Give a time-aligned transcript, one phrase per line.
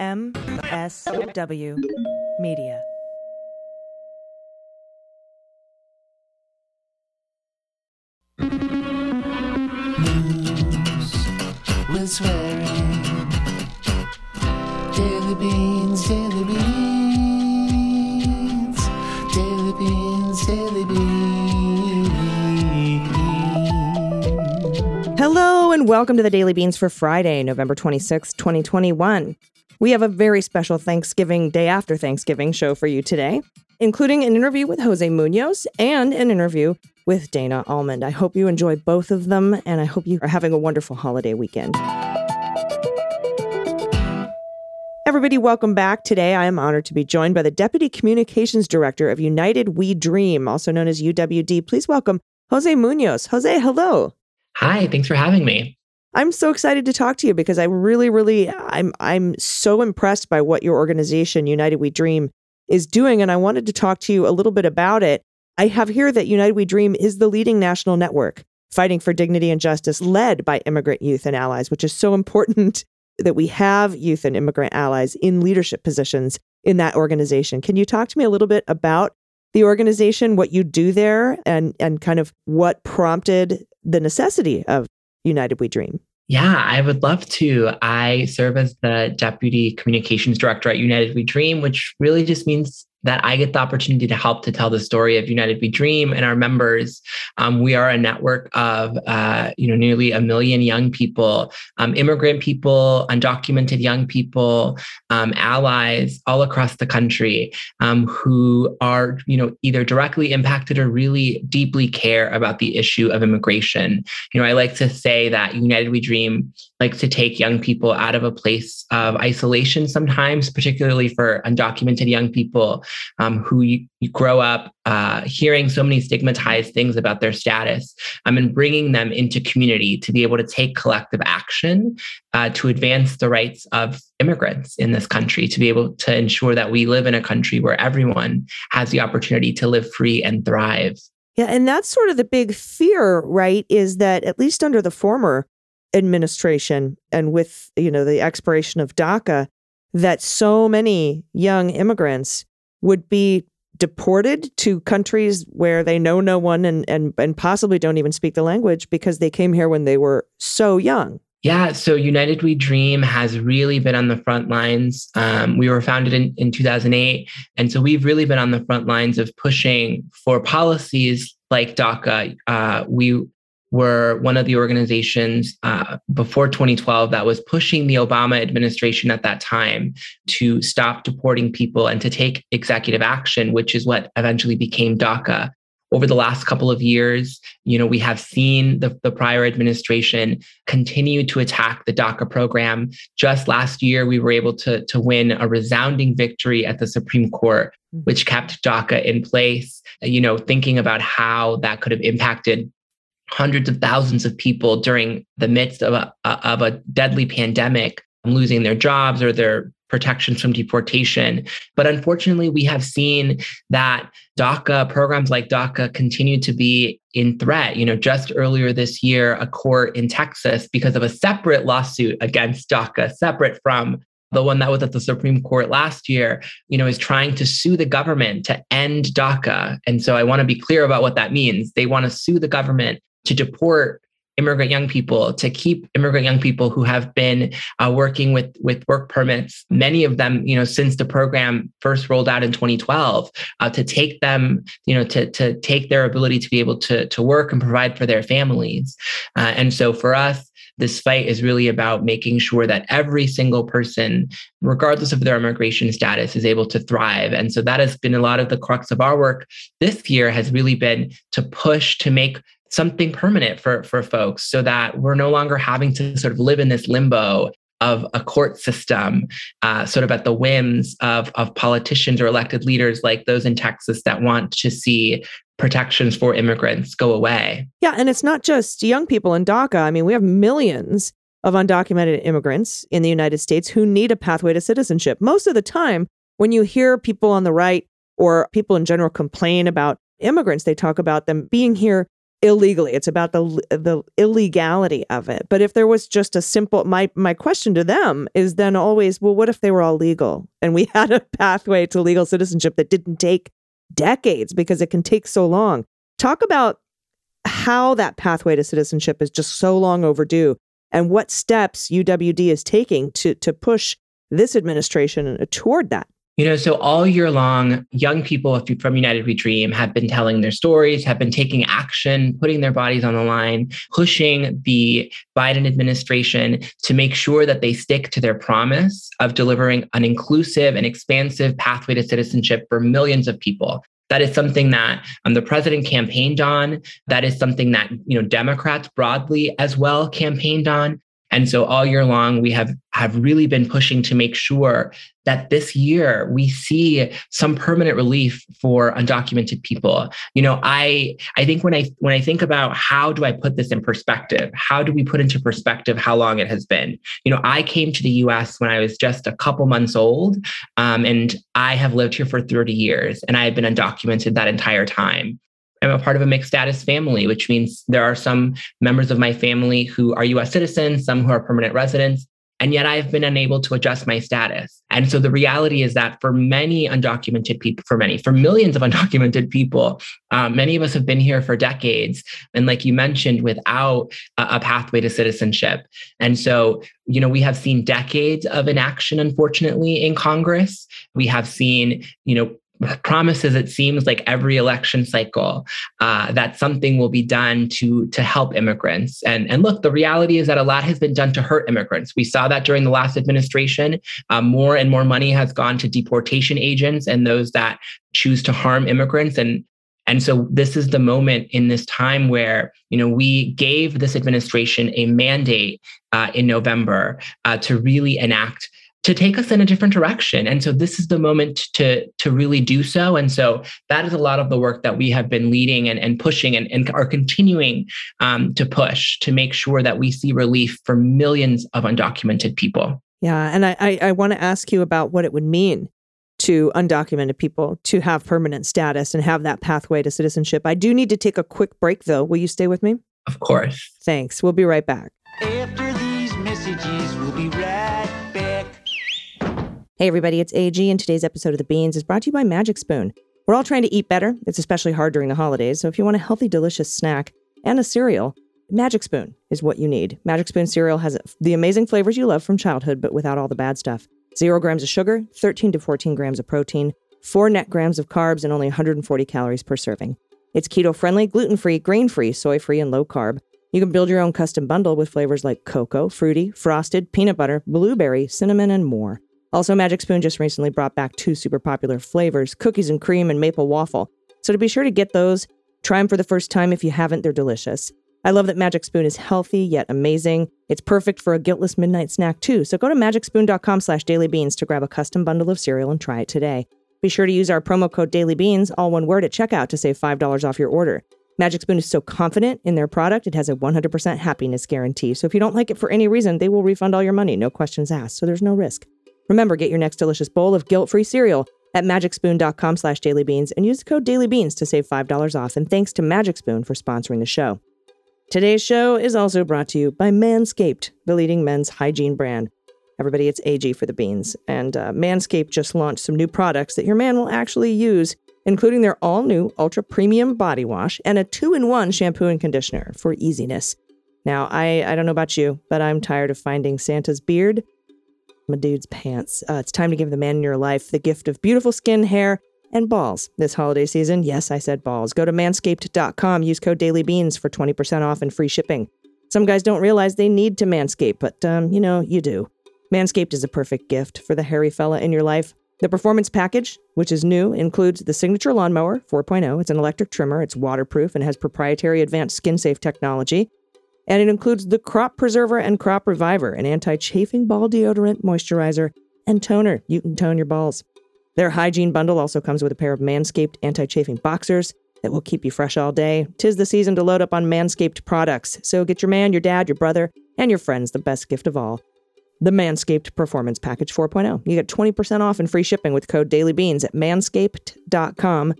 [0.00, 1.76] MSW
[2.38, 2.82] Media.
[8.38, 8.72] News
[11.92, 12.64] with swearing.
[14.96, 16.58] Daily beans, daily beans.
[19.34, 21.10] Daily beans, daily beans.
[25.18, 29.36] Hello and welcome to the Daily Beans for Friday, November 26, 2021.
[29.80, 33.40] We have a very special Thanksgiving day after Thanksgiving show for you today,
[33.80, 36.74] including an interview with Jose Munoz and an interview
[37.06, 38.04] with Dana Allmond.
[38.04, 40.96] I hope you enjoy both of them and I hope you are having a wonderful
[40.96, 41.76] holiday weekend.
[45.06, 46.04] Everybody, welcome back.
[46.04, 49.94] Today, I am honored to be joined by the Deputy Communications Director of United We
[49.94, 51.66] Dream, also known as UWD.
[51.66, 53.26] Please welcome Jose Munoz.
[53.26, 54.12] Jose, hello.
[54.56, 55.78] Hi, thanks for having me.
[56.14, 60.28] I'm so excited to talk to you because I really, really, I'm, I'm so impressed
[60.28, 62.30] by what your organization, United We Dream,
[62.68, 65.22] is doing, and I wanted to talk to you a little bit about it.
[65.56, 69.50] I have here that United We Dream is the leading national network fighting for dignity
[69.50, 72.84] and justice, led by immigrant youth and allies, which is so important
[73.18, 77.60] that we have youth and immigrant allies in leadership positions in that organization.
[77.60, 79.14] Can you talk to me a little bit about
[79.52, 84.86] the organization, what you do there, and and kind of what prompted the necessity of
[85.24, 86.00] United We Dream?
[86.28, 87.72] Yeah, I would love to.
[87.82, 92.86] I serve as the Deputy Communications Director at United We Dream, which really just means
[93.02, 96.12] that I get the opportunity to help to tell the story of United We Dream
[96.12, 97.00] and our members.
[97.38, 101.94] Um, we are a network of uh, you know nearly a million young people, um,
[101.94, 104.78] immigrant people, undocumented young people,
[105.08, 110.88] um, allies all across the country um, who are you know either directly impacted or
[110.88, 114.04] really deeply care about the issue of immigration.
[114.34, 117.92] You know, I like to say that United We Dream likes to take young people
[117.92, 122.82] out of a place of isolation sometimes, particularly for undocumented young people
[123.18, 127.94] um, who you, you, grow up uh, hearing so many stigmatized things about their status
[128.24, 131.96] um, and bringing them into community to be able to take collective action
[132.32, 136.54] uh, to advance the rights of immigrants in this country, to be able to ensure
[136.54, 140.44] that we live in a country where everyone has the opportunity to live free and
[140.44, 140.98] thrive.
[141.36, 143.64] Yeah, and that's sort of the big fear, right?
[143.68, 145.46] Is that at least under the former
[145.94, 149.48] administration and with you know the expiration of DACA,
[149.92, 152.44] that so many young immigrants
[152.82, 153.44] would be
[153.76, 158.34] deported to countries where they know no one and, and, and possibly don't even speak
[158.34, 161.18] the language because they came here when they were so young.
[161.42, 165.08] Yeah, so United We Dream has really been on the front lines.
[165.14, 167.30] Um, we were founded in, in 2008.
[167.56, 172.36] And so we've really been on the front lines of pushing for policies like DACA.
[172.46, 173.26] Uh, we
[173.70, 179.22] were one of the organizations uh, before 2012 that was pushing the Obama administration at
[179.22, 179.94] that time
[180.26, 185.50] to stop deporting people and to take executive action, which is what eventually became DACA.
[185.92, 190.40] Over the last couple of years, you know, we have seen the, the prior administration
[190.68, 192.90] continue to attack the DACA program.
[193.16, 197.28] Just last year, we were able to, to win a resounding victory at the Supreme
[197.30, 198.04] Court, mm-hmm.
[198.04, 199.82] which kept DACA in place.
[200.00, 202.70] You know, thinking about how that could have impacted
[203.30, 208.62] hundreds of thousands of people during the midst of a, of a deadly pandemic losing
[208.62, 211.44] their jobs or their protections from deportation.
[211.74, 213.40] But unfortunately, we have seen
[213.70, 214.08] that
[214.38, 217.76] DACA programs like DACA continue to be in threat.
[217.76, 222.16] You know, just earlier this year, a court in Texas, because of a separate lawsuit
[222.20, 224.00] against DACA, separate from
[224.32, 227.44] the one that was at the Supreme Court last year, you know, is trying to
[227.44, 229.78] sue the government to end DACA.
[229.88, 231.72] And so I want to be clear about what that means.
[231.72, 234.02] They want to sue the government to deport
[234.36, 238.82] immigrant young people to keep immigrant young people who have been uh, working with with
[238.88, 243.30] work permits many of them you know since the program first rolled out in 2012
[243.60, 247.06] uh, to take them you know to to take their ability to be able to
[247.08, 248.96] to work and provide for their families
[249.36, 250.50] uh, and so for us
[250.80, 254.30] this fight is really about making sure that every single person,
[254.62, 257.34] regardless of their immigration status, is able to thrive.
[257.34, 259.46] And so that has been a lot of the crux of our work
[259.80, 262.40] this year has really been to push to make
[262.70, 266.60] something permanent for for folks so that we're no longer having to sort of live
[266.60, 267.50] in this limbo
[267.80, 269.26] of a court system,
[269.62, 273.54] uh, sort of at the whims of, of politicians or elected leaders like those in
[273.54, 275.24] Texas that want to see
[275.56, 277.66] protections for immigrants go away.
[277.80, 279.80] Yeah, and it's not just young people in DACA.
[279.80, 281.12] I mean, we have millions
[281.42, 285.18] of undocumented immigrants in the United States who need a pathway to citizenship.
[285.20, 286.06] Most of the time,
[286.36, 287.86] when you hear people on the right
[288.18, 292.06] or people in general complain about immigrants, they talk about them being here
[292.42, 292.92] illegally.
[292.92, 295.46] It's about the the illegality of it.
[295.48, 299.20] But if there was just a simple my my question to them is then always,
[299.20, 302.76] well, what if they were all legal and we had a pathway to legal citizenship
[302.76, 303.50] that didn't take
[303.94, 305.84] decades because it can take so long.
[306.18, 306.80] Talk about
[307.44, 310.56] how that pathway to citizenship is just so long overdue
[310.92, 313.96] and what steps UWD is taking to to push
[314.30, 316.06] this administration toward that.
[316.36, 320.40] You know, so all year long, young people from United We Dream have been telling
[320.40, 325.66] their stories, have been taking action, putting their bodies on the line, pushing the Biden
[325.66, 330.86] administration to make sure that they stick to their promise of delivering an inclusive and
[330.86, 333.84] expansive pathway to citizenship for millions of people.
[334.08, 336.82] That is something that um, the president campaigned on.
[337.06, 341.00] That is something that you know Democrats broadly as well campaigned on.
[341.30, 344.92] And so all year long, we have, have really been pushing to make sure
[345.26, 350.12] that this year we see some permanent relief for undocumented people.
[350.34, 353.56] You know, I I think when I when I think about how do I put
[353.56, 356.98] this in perspective, how do we put into perspective how long it has been?
[357.24, 358.58] You know, I came to the U.S.
[358.60, 360.38] when I was just a couple months old,
[360.76, 364.48] um, and I have lived here for 30 years, and I have been undocumented that
[364.48, 365.38] entire time.
[365.82, 369.18] I'm a part of a mixed status family, which means there are some members of
[369.18, 372.26] my family who are US citizens, some who are permanent residents.
[372.60, 374.82] And yet I've been unable to adjust my status.
[374.90, 378.82] And so the reality is that for many undocumented people, for many, for millions of
[378.90, 382.22] undocumented people, um, many of us have been here for decades.
[382.52, 385.86] And like you mentioned, without a, a pathway to citizenship.
[386.20, 390.86] And so, you know, we have seen decades of inaction, unfortunately, in Congress.
[391.14, 392.54] We have seen, you know,
[393.02, 395.66] promises it seems like every election cycle
[396.00, 399.22] uh, that something will be done to to help immigrants.
[399.24, 402.14] And and look the reality is that a lot has been done to hurt immigrants.
[402.16, 404.00] We saw that during the last administration.
[404.30, 407.78] Uh, more and more money has gone to deportation agents and those that
[408.12, 409.38] choose to harm immigrants.
[409.38, 409.64] And
[410.06, 414.16] and so this is the moment in this time where you know we gave this
[414.16, 415.80] administration a mandate
[416.12, 418.70] uh, in November uh, to really enact
[419.02, 420.46] to take us in a different direction.
[420.46, 423.16] And so this is the moment to to really do so.
[423.16, 425.98] And so that is a lot of the work that we have been leading and,
[425.98, 427.86] and pushing and, and are continuing
[428.20, 433.02] um, to push to make sure that we see relief for millions of undocumented people.
[433.20, 435.88] Yeah and i i, I want to ask you about what it would mean
[436.38, 440.62] to undocumented people to have permanent status and have that pathway to citizenship.
[440.64, 442.24] I do need to take a quick break though.
[442.24, 442.96] Will you stay with me?
[443.26, 443.94] Of course.
[444.04, 444.42] Thanks.
[444.42, 445.12] We'll be right back
[450.00, 452.42] Hey, everybody, it's AG, and today's episode of The Beans is brought to you by
[452.42, 453.12] Magic Spoon.
[453.46, 454.34] We're all trying to eat better.
[454.46, 457.34] It's especially hard during the holidays, so if you want a healthy, delicious snack
[457.66, 458.34] and a cereal,
[458.70, 460.18] Magic Spoon is what you need.
[460.24, 463.54] Magic Spoon cereal has the amazing flavors you love from childhood, but without all the
[463.54, 464.08] bad stuff.
[464.38, 468.42] Zero grams of sugar, 13 to 14 grams of protein, four net grams of carbs,
[468.42, 470.16] and only 140 calories per serving.
[470.54, 473.40] It's keto friendly, gluten free, grain free, soy free, and low carb.
[473.70, 477.62] You can build your own custom bundle with flavors like cocoa, fruity, frosted, peanut butter,
[477.66, 479.20] blueberry, cinnamon, and more.
[479.52, 483.40] Also, Magic Spoon just recently brought back two super popular flavors cookies and cream and
[483.40, 484.10] maple waffle.
[484.42, 485.48] So to be sure to get those,
[485.82, 487.90] try them for the first time if you haven't, they're delicious.
[488.24, 490.48] I love that Magic Spoon is healthy yet amazing.
[490.68, 492.64] It's perfect for a guiltless midnight snack too.
[492.64, 496.20] So go to magicspoon.com slash dailybeans to grab a custom bundle of cereal and try
[496.20, 496.66] it today.
[497.02, 499.98] Be sure to use our promo code dailybeans, all one word, at checkout to save
[499.98, 501.02] $5 off your order.
[501.38, 505.14] Magic Spoon is so confident in their product, it has a 100% happiness guarantee.
[505.14, 507.34] So if you don't like it for any reason, they will refund all your money,
[507.36, 508.18] no questions asked.
[508.18, 508.86] So there's no risk.
[509.30, 513.78] Remember, get your next delicious bowl of guilt-free cereal at magicspoon.com slash dailybeans and use
[513.78, 515.56] the code dailybeans to save $5 off.
[515.56, 517.60] And thanks to Magic Spoon for sponsoring the show.
[518.30, 522.50] Today's show is also brought to you by Manscaped, the leading men's hygiene brand.
[522.98, 524.36] Everybody, it's AG for the beans.
[524.48, 528.82] And uh, Manscaped just launched some new products that your man will actually use, including
[528.82, 532.92] their all new ultra premium body wash and a two in one shampoo and conditioner
[532.96, 533.76] for easiness.
[534.24, 537.62] Now, I, I don't know about you, but I'm tired of finding Santa's beard
[538.50, 539.42] my dude's pants.
[539.48, 542.04] Uh, it's time to give the man in your life the gift of beautiful skin,
[542.04, 542.40] hair,
[542.72, 544.22] and balls this holiday season.
[544.22, 545.12] Yes, I said balls.
[545.12, 548.88] Go to manscaped.com, use code dailybeans for 20% off and free shipping.
[549.30, 552.48] Some guys don't realize they need to manscape, but um, you know, you do.
[552.92, 555.54] Manscaped is a perfect gift for the hairy fella in your life.
[555.80, 559.60] The performance package, which is new, includes the signature lawnmower 4.0.
[559.60, 563.48] It's an electric trimmer, it's waterproof, and has proprietary advanced skin safe technology
[564.10, 568.90] and it includes the Crop Preserver and Crop Reviver, an anti chafing ball deodorant, moisturizer,
[569.26, 569.82] and toner.
[569.86, 570.82] You can tone your balls.
[571.36, 575.20] Their hygiene bundle also comes with a pair of Manscaped anti chafing boxers that will
[575.20, 576.26] keep you fresh all day.
[576.36, 579.68] Tis the season to load up on Manscaped products, so get your man, your dad,
[579.68, 581.80] your brother, and your friends the best gift of all
[582.40, 584.42] the Manscaped Performance Package 4.0.
[584.46, 588.54] You get 20% off and free shipping with code DailyBeans at manscaped.com.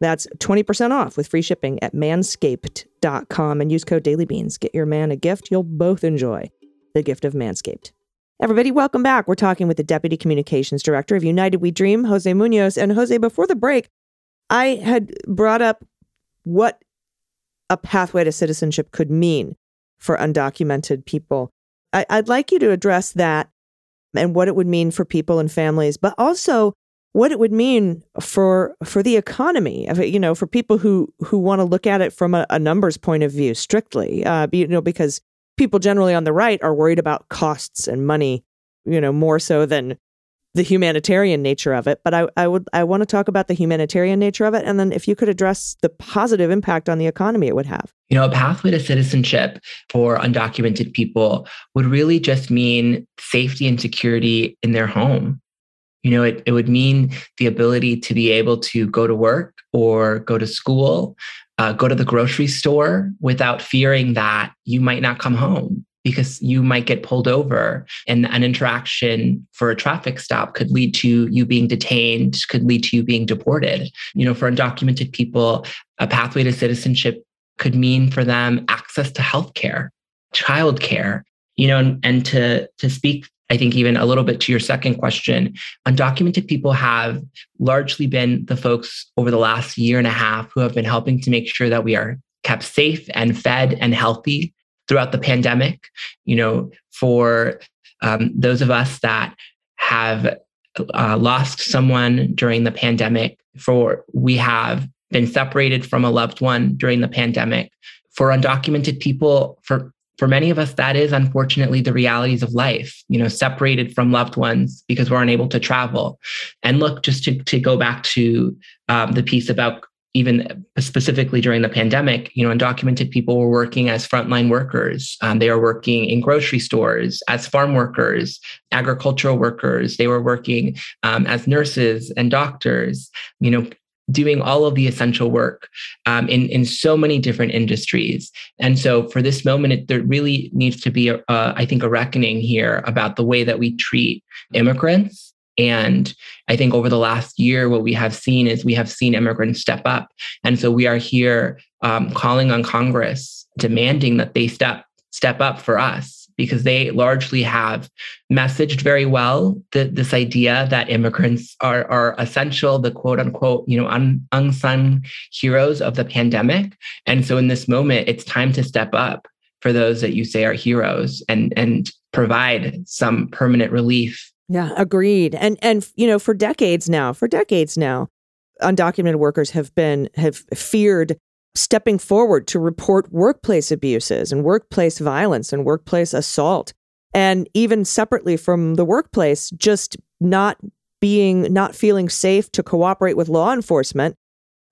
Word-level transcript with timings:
That's 0.00 0.26
20% 0.38 0.92
off 0.92 1.16
with 1.16 1.28
free 1.28 1.42
shipping 1.42 1.82
at 1.82 1.94
manscaped.com 1.94 3.60
and 3.60 3.70
use 3.70 3.84
code 3.84 4.04
dailybeans. 4.04 4.58
Get 4.58 4.74
your 4.74 4.86
man 4.86 5.10
a 5.10 5.16
gift 5.16 5.50
you'll 5.50 5.62
both 5.62 6.04
enjoy 6.04 6.50
the 6.94 7.02
gift 7.02 7.24
of 7.24 7.34
Manscaped. 7.34 7.92
Everybody, 8.42 8.70
welcome 8.70 9.02
back. 9.02 9.28
We're 9.28 9.34
talking 9.34 9.68
with 9.68 9.76
the 9.76 9.82
Deputy 9.82 10.16
Communications 10.16 10.82
Director 10.82 11.14
of 11.14 11.22
United 11.22 11.58
We 11.58 11.70
Dream, 11.70 12.04
Jose 12.04 12.32
Munoz. 12.32 12.78
And 12.78 12.92
Jose, 12.92 13.16
before 13.18 13.46
the 13.46 13.54
break, 13.54 13.88
I 14.48 14.76
had 14.76 15.12
brought 15.26 15.60
up 15.60 15.84
what 16.44 16.82
a 17.68 17.76
pathway 17.76 18.24
to 18.24 18.32
citizenship 18.32 18.92
could 18.92 19.10
mean 19.10 19.56
for 19.98 20.16
undocumented 20.16 21.04
people. 21.04 21.50
I, 21.92 22.06
would 22.10 22.28
like 22.28 22.50
you 22.50 22.58
to 22.60 22.70
address 22.70 23.12
that 23.12 23.50
and 24.14 24.34
what 24.34 24.48
it 24.48 24.56
would 24.56 24.66
mean 24.66 24.90
for 24.90 25.04
people 25.04 25.38
and 25.38 25.52
families, 25.52 25.98
but 25.98 26.14
also 26.16 26.72
what 27.12 27.32
it 27.32 27.38
would 27.38 27.52
mean 27.52 28.02
for 28.20 28.76
for 28.84 29.02
the 29.02 29.16
economy. 29.16 29.88
You 29.98 30.20
know, 30.20 30.34
for 30.34 30.46
people 30.46 30.78
who 30.78 31.12
who 31.20 31.38
want 31.38 31.60
to 31.60 31.64
look 31.64 31.86
at 31.86 32.00
it 32.00 32.12
from 32.12 32.34
a, 32.34 32.46
a 32.50 32.58
numbers 32.58 32.96
point 32.96 33.22
of 33.22 33.32
view 33.32 33.54
strictly. 33.54 34.24
Uh, 34.24 34.46
you 34.52 34.66
know, 34.66 34.80
because 34.80 35.20
people 35.56 35.78
generally 35.78 36.14
on 36.14 36.24
the 36.24 36.32
right 36.32 36.62
are 36.62 36.74
worried 36.74 36.98
about 36.98 37.28
costs 37.28 37.88
and 37.88 38.06
money. 38.06 38.44
You 38.84 39.00
know, 39.00 39.12
more 39.12 39.38
so 39.38 39.66
than 39.66 39.98
the 40.54 40.62
humanitarian 40.62 41.42
nature 41.42 41.72
of 41.72 41.86
it, 41.86 42.00
but 42.02 42.12
I, 42.12 42.26
I 42.36 42.48
would 42.48 42.66
I 42.72 42.82
want 42.82 43.02
to 43.02 43.06
talk 43.06 43.28
about 43.28 43.46
the 43.46 43.54
humanitarian 43.54 44.18
nature 44.18 44.46
of 44.46 44.54
it, 44.54 44.64
and 44.64 44.80
then 44.80 44.90
if 44.90 45.06
you 45.06 45.14
could 45.14 45.28
address 45.28 45.76
the 45.80 45.88
positive 45.88 46.50
impact 46.50 46.88
on 46.88 46.98
the 46.98 47.06
economy 47.06 47.46
it 47.46 47.54
would 47.54 47.66
have. 47.66 47.92
You 48.08 48.16
know, 48.16 48.24
a 48.24 48.30
pathway 48.30 48.72
to 48.72 48.80
citizenship 48.80 49.60
for 49.90 50.18
undocumented 50.18 50.92
people 50.92 51.46
would 51.74 51.86
really 51.86 52.18
just 52.18 52.50
mean 52.50 53.06
safety 53.20 53.68
and 53.68 53.80
security 53.80 54.58
in 54.62 54.72
their 54.72 54.88
home. 54.88 55.40
You 56.02 56.10
know, 56.12 56.22
it, 56.22 56.42
it 56.46 56.52
would 56.52 56.68
mean 56.68 57.12
the 57.38 57.46
ability 57.46 57.98
to 58.00 58.14
be 58.14 58.30
able 58.30 58.58
to 58.58 58.88
go 58.88 59.06
to 59.06 59.14
work 59.14 59.54
or 59.72 60.20
go 60.20 60.38
to 60.38 60.46
school, 60.46 61.16
uh, 61.58 61.72
go 61.72 61.88
to 61.88 61.94
the 61.94 62.04
grocery 62.04 62.46
store 62.46 63.12
without 63.20 63.60
fearing 63.60 64.14
that 64.14 64.52
you 64.64 64.80
might 64.80 65.02
not 65.02 65.18
come 65.18 65.34
home 65.34 65.84
because 66.04 66.40
you 66.40 66.62
might 66.62 66.86
get 66.86 67.02
pulled 67.02 67.28
over 67.28 67.86
and 68.06 68.26
an 68.26 68.42
interaction 68.42 69.46
for 69.52 69.70
a 69.70 69.76
traffic 69.76 70.18
stop 70.18 70.54
could 70.54 70.70
lead 70.70 70.94
to 70.94 71.28
you 71.30 71.44
being 71.44 71.68
detained 71.68 72.36
could 72.48 72.64
lead 72.64 72.82
to 72.82 72.96
you 72.96 73.02
being 73.02 73.26
deported. 73.26 73.90
You 74.14 74.24
know 74.24 74.34
for 74.34 74.50
undocumented 74.50 75.12
people 75.12 75.66
a 75.98 76.06
pathway 76.06 76.44
to 76.44 76.52
citizenship 76.52 77.22
could 77.58 77.74
mean 77.74 78.10
for 78.10 78.24
them 78.24 78.64
access 78.68 79.12
to 79.12 79.22
healthcare 79.22 79.90
childcare 80.34 81.22
you 81.56 81.68
know 81.68 81.78
and, 81.78 82.00
and 82.02 82.24
to 82.24 82.68
to 82.78 82.88
speak 82.88 83.26
I 83.50 83.56
think 83.56 83.74
even 83.74 83.96
a 83.96 84.06
little 84.06 84.24
bit 84.24 84.40
to 84.42 84.52
your 84.52 84.60
second 84.60 84.96
question, 84.96 85.54
undocumented 85.86 86.46
people 86.46 86.72
have 86.72 87.22
largely 87.58 88.06
been 88.06 88.44
the 88.46 88.56
folks 88.56 89.10
over 89.16 89.30
the 89.30 89.38
last 89.38 89.76
year 89.76 89.98
and 89.98 90.06
a 90.06 90.10
half 90.10 90.50
who 90.54 90.60
have 90.60 90.74
been 90.74 90.84
helping 90.84 91.20
to 91.22 91.30
make 91.30 91.52
sure 91.52 91.68
that 91.68 91.84
we 91.84 91.96
are 91.96 92.18
kept 92.44 92.62
safe 92.62 93.08
and 93.12 93.38
fed 93.38 93.74
and 93.80 93.94
healthy 93.94 94.54
throughout 94.88 95.12
the 95.12 95.18
pandemic. 95.18 95.80
You 96.24 96.36
know, 96.36 96.70
for 96.92 97.60
um, 98.02 98.32
those 98.34 98.62
of 98.62 98.70
us 98.70 99.00
that 99.00 99.34
have 99.76 100.38
uh, 100.94 101.16
lost 101.16 101.60
someone 101.60 102.32
during 102.34 102.64
the 102.64 102.72
pandemic, 102.72 103.38
for 103.58 104.04
we 104.14 104.36
have 104.36 104.88
been 105.10 105.26
separated 105.26 105.84
from 105.84 106.04
a 106.04 106.10
loved 106.10 106.40
one 106.40 106.76
during 106.76 107.00
the 107.00 107.08
pandemic. 107.08 107.72
For 108.12 108.28
undocumented 108.28 109.00
people, 109.00 109.58
for 109.62 109.92
for 110.20 110.28
many 110.28 110.50
of 110.50 110.58
us, 110.58 110.74
that 110.74 110.96
is 110.96 111.12
unfortunately 111.12 111.80
the 111.80 111.94
realities 111.94 112.42
of 112.42 112.52
life, 112.52 113.02
you 113.08 113.18
know, 113.18 113.26
separated 113.26 113.94
from 113.94 114.12
loved 114.12 114.36
ones 114.36 114.84
because 114.86 115.10
we're 115.10 115.22
unable 115.22 115.48
to 115.48 115.58
travel. 115.58 116.20
And 116.62 116.78
look, 116.78 117.02
just 117.02 117.24
to, 117.24 117.42
to 117.42 117.58
go 117.58 117.78
back 117.78 118.02
to 118.02 118.54
um, 118.90 119.12
the 119.12 119.22
piece 119.22 119.48
about 119.48 119.82
even 120.12 120.66
specifically 120.78 121.40
during 121.40 121.62
the 121.62 121.70
pandemic, 121.70 122.30
you 122.34 122.46
know, 122.46 122.54
undocumented 122.54 123.10
people 123.10 123.38
were 123.38 123.48
working 123.48 123.88
as 123.88 124.06
frontline 124.06 124.50
workers. 124.50 125.16
Um, 125.22 125.38
they 125.38 125.48
were 125.48 125.62
working 125.62 126.04
in 126.04 126.20
grocery 126.20 126.58
stores 126.58 127.22
as 127.26 127.46
farm 127.46 127.72
workers, 127.72 128.38
agricultural 128.72 129.38
workers. 129.38 129.96
They 129.96 130.06
were 130.06 130.20
working 130.20 130.76
um, 131.02 131.26
as 131.26 131.46
nurses 131.46 132.12
and 132.14 132.30
doctors. 132.30 133.10
You 133.38 133.52
know, 133.52 133.70
doing 134.10 134.40
all 134.40 134.64
of 134.64 134.74
the 134.74 134.86
essential 134.86 135.30
work 135.30 135.68
um, 136.06 136.28
in 136.28 136.48
in 136.48 136.64
so 136.64 136.96
many 136.96 137.18
different 137.18 137.52
industries. 137.52 138.30
And 138.58 138.78
so, 138.78 139.08
for 139.08 139.22
this 139.22 139.44
moment, 139.44 139.72
it, 139.72 139.88
there 139.88 140.02
really 140.02 140.50
needs 140.52 140.80
to 140.82 140.90
be, 140.90 141.12
I 141.28 141.64
think, 141.66 141.82
a 141.82 141.88
reckoning 141.88 142.40
here 142.40 142.82
about 142.86 143.16
the 143.16 143.24
way 143.24 143.44
that 143.44 143.58
we 143.58 143.76
treat 143.76 144.24
immigrants 144.54 145.30
and 145.60 146.14
I 146.48 146.56
think 146.56 146.72
over 146.72 146.88
the 146.88 146.98
last 146.98 147.38
year, 147.38 147.68
what 147.68 147.82
we 147.82 147.92
have 147.92 148.14
seen 148.14 148.46
is 148.46 148.64
we 148.64 148.74
have 148.74 148.90
seen 148.90 149.14
immigrants 149.14 149.60
step 149.60 149.82
up. 149.84 150.10
And 150.42 150.58
so 150.58 150.70
we 150.70 150.86
are 150.86 150.96
here 150.96 151.60
um, 151.82 152.10
calling 152.12 152.50
on 152.50 152.62
Congress, 152.62 153.46
demanding 153.58 154.16
that 154.16 154.34
they 154.34 154.48
step 154.48 154.84
step 155.10 155.40
up 155.40 155.60
for 155.60 155.78
us 155.78 156.19
because 156.40 156.62
they 156.62 156.90
largely 156.90 157.42
have 157.42 157.90
messaged 158.32 158.80
very 158.80 159.06
well 159.06 159.60
that 159.72 159.94
this 159.94 160.14
idea 160.14 160.66
that 160.70 160.88
immigrants 160.88 161.54
are, 161.60 161.84
are 161.90 162.14
essential, 162.18 162.78
the 162.78 162.90
quote 162.90 163.20
unquote, 163.20 163.64
you 163.68 163.80
know, 163.80 163.88
un, 163.88 164.26
unsung 164.32 165.04
heroes 165.32 165.80
of 165.80 165.96
the 165.96 166.04
pandemic. 166.04 166.76
And 167.06 167.24
so 167.26 167.36
in 167.36 167.48
this 167.48 167.68
moment, 167.68 168.08
it's 168.08 168.24
time 168.24 168.52
to 168.54 168.64
step 168.64 168.90
up 168.94 169.28
for 169.60 169.72
those 169.72 170.00
that 170.00 170.14
you 170.14 170.24
say 170.24 170.44
are 170.44 170.54
heroes 170.54 171.22
and 171.28 171.52
and 171.56 171.90
provide 172.12 172.88
some 172.88 173.28
permanent 173.28 173.70
relief 173.70 174.32
yeah, 174.50 174.70
agreed. 174.76 175.36
And 175.36 175.56
and 175.62 175.88
you 175.94 176.08
know, 176.08 176.18
for 176.18 176.34
decades 176.34 176.90
now, 176.90 177.12
for 177.12 177.28
decades 177.28 177.78
now, 177.78 178.08
undocumented 178.60 179.14
workers 179.14 179.50
have 179.50 179.72
been 179.76 180.10
have 180.16 180.42
feared 180.56 181.16
stepping 181.54 181.98
forward 181.98 182.46
to 182.48 182.58
report 182.58 183.12
workplace 183.12 183.70
abuses 183.70 184.32
and 184.32 184.44
workplace 184.44 184.98
violence 184.98 185.52
and 185.52 185.64
workplace 185.64 186.14
assault. 186.14 186.72
And 187.12 187.48
even 187.54 187.84
separately 187.84 188.36
from 188.36 188.76
the 188.76 188.84
workplace, 188.84 189.50
just 189.50 189.96
not 190.20 190.58
being 191.00 191.52
not 191.52 191.74
feeling 191.74 192.08
safe 192.08 192.52
to 192.52 192.62
cooperate 192.62 193.16
with 193.16 193.28
law 193.28 193.52
enforcement 193.52 194.14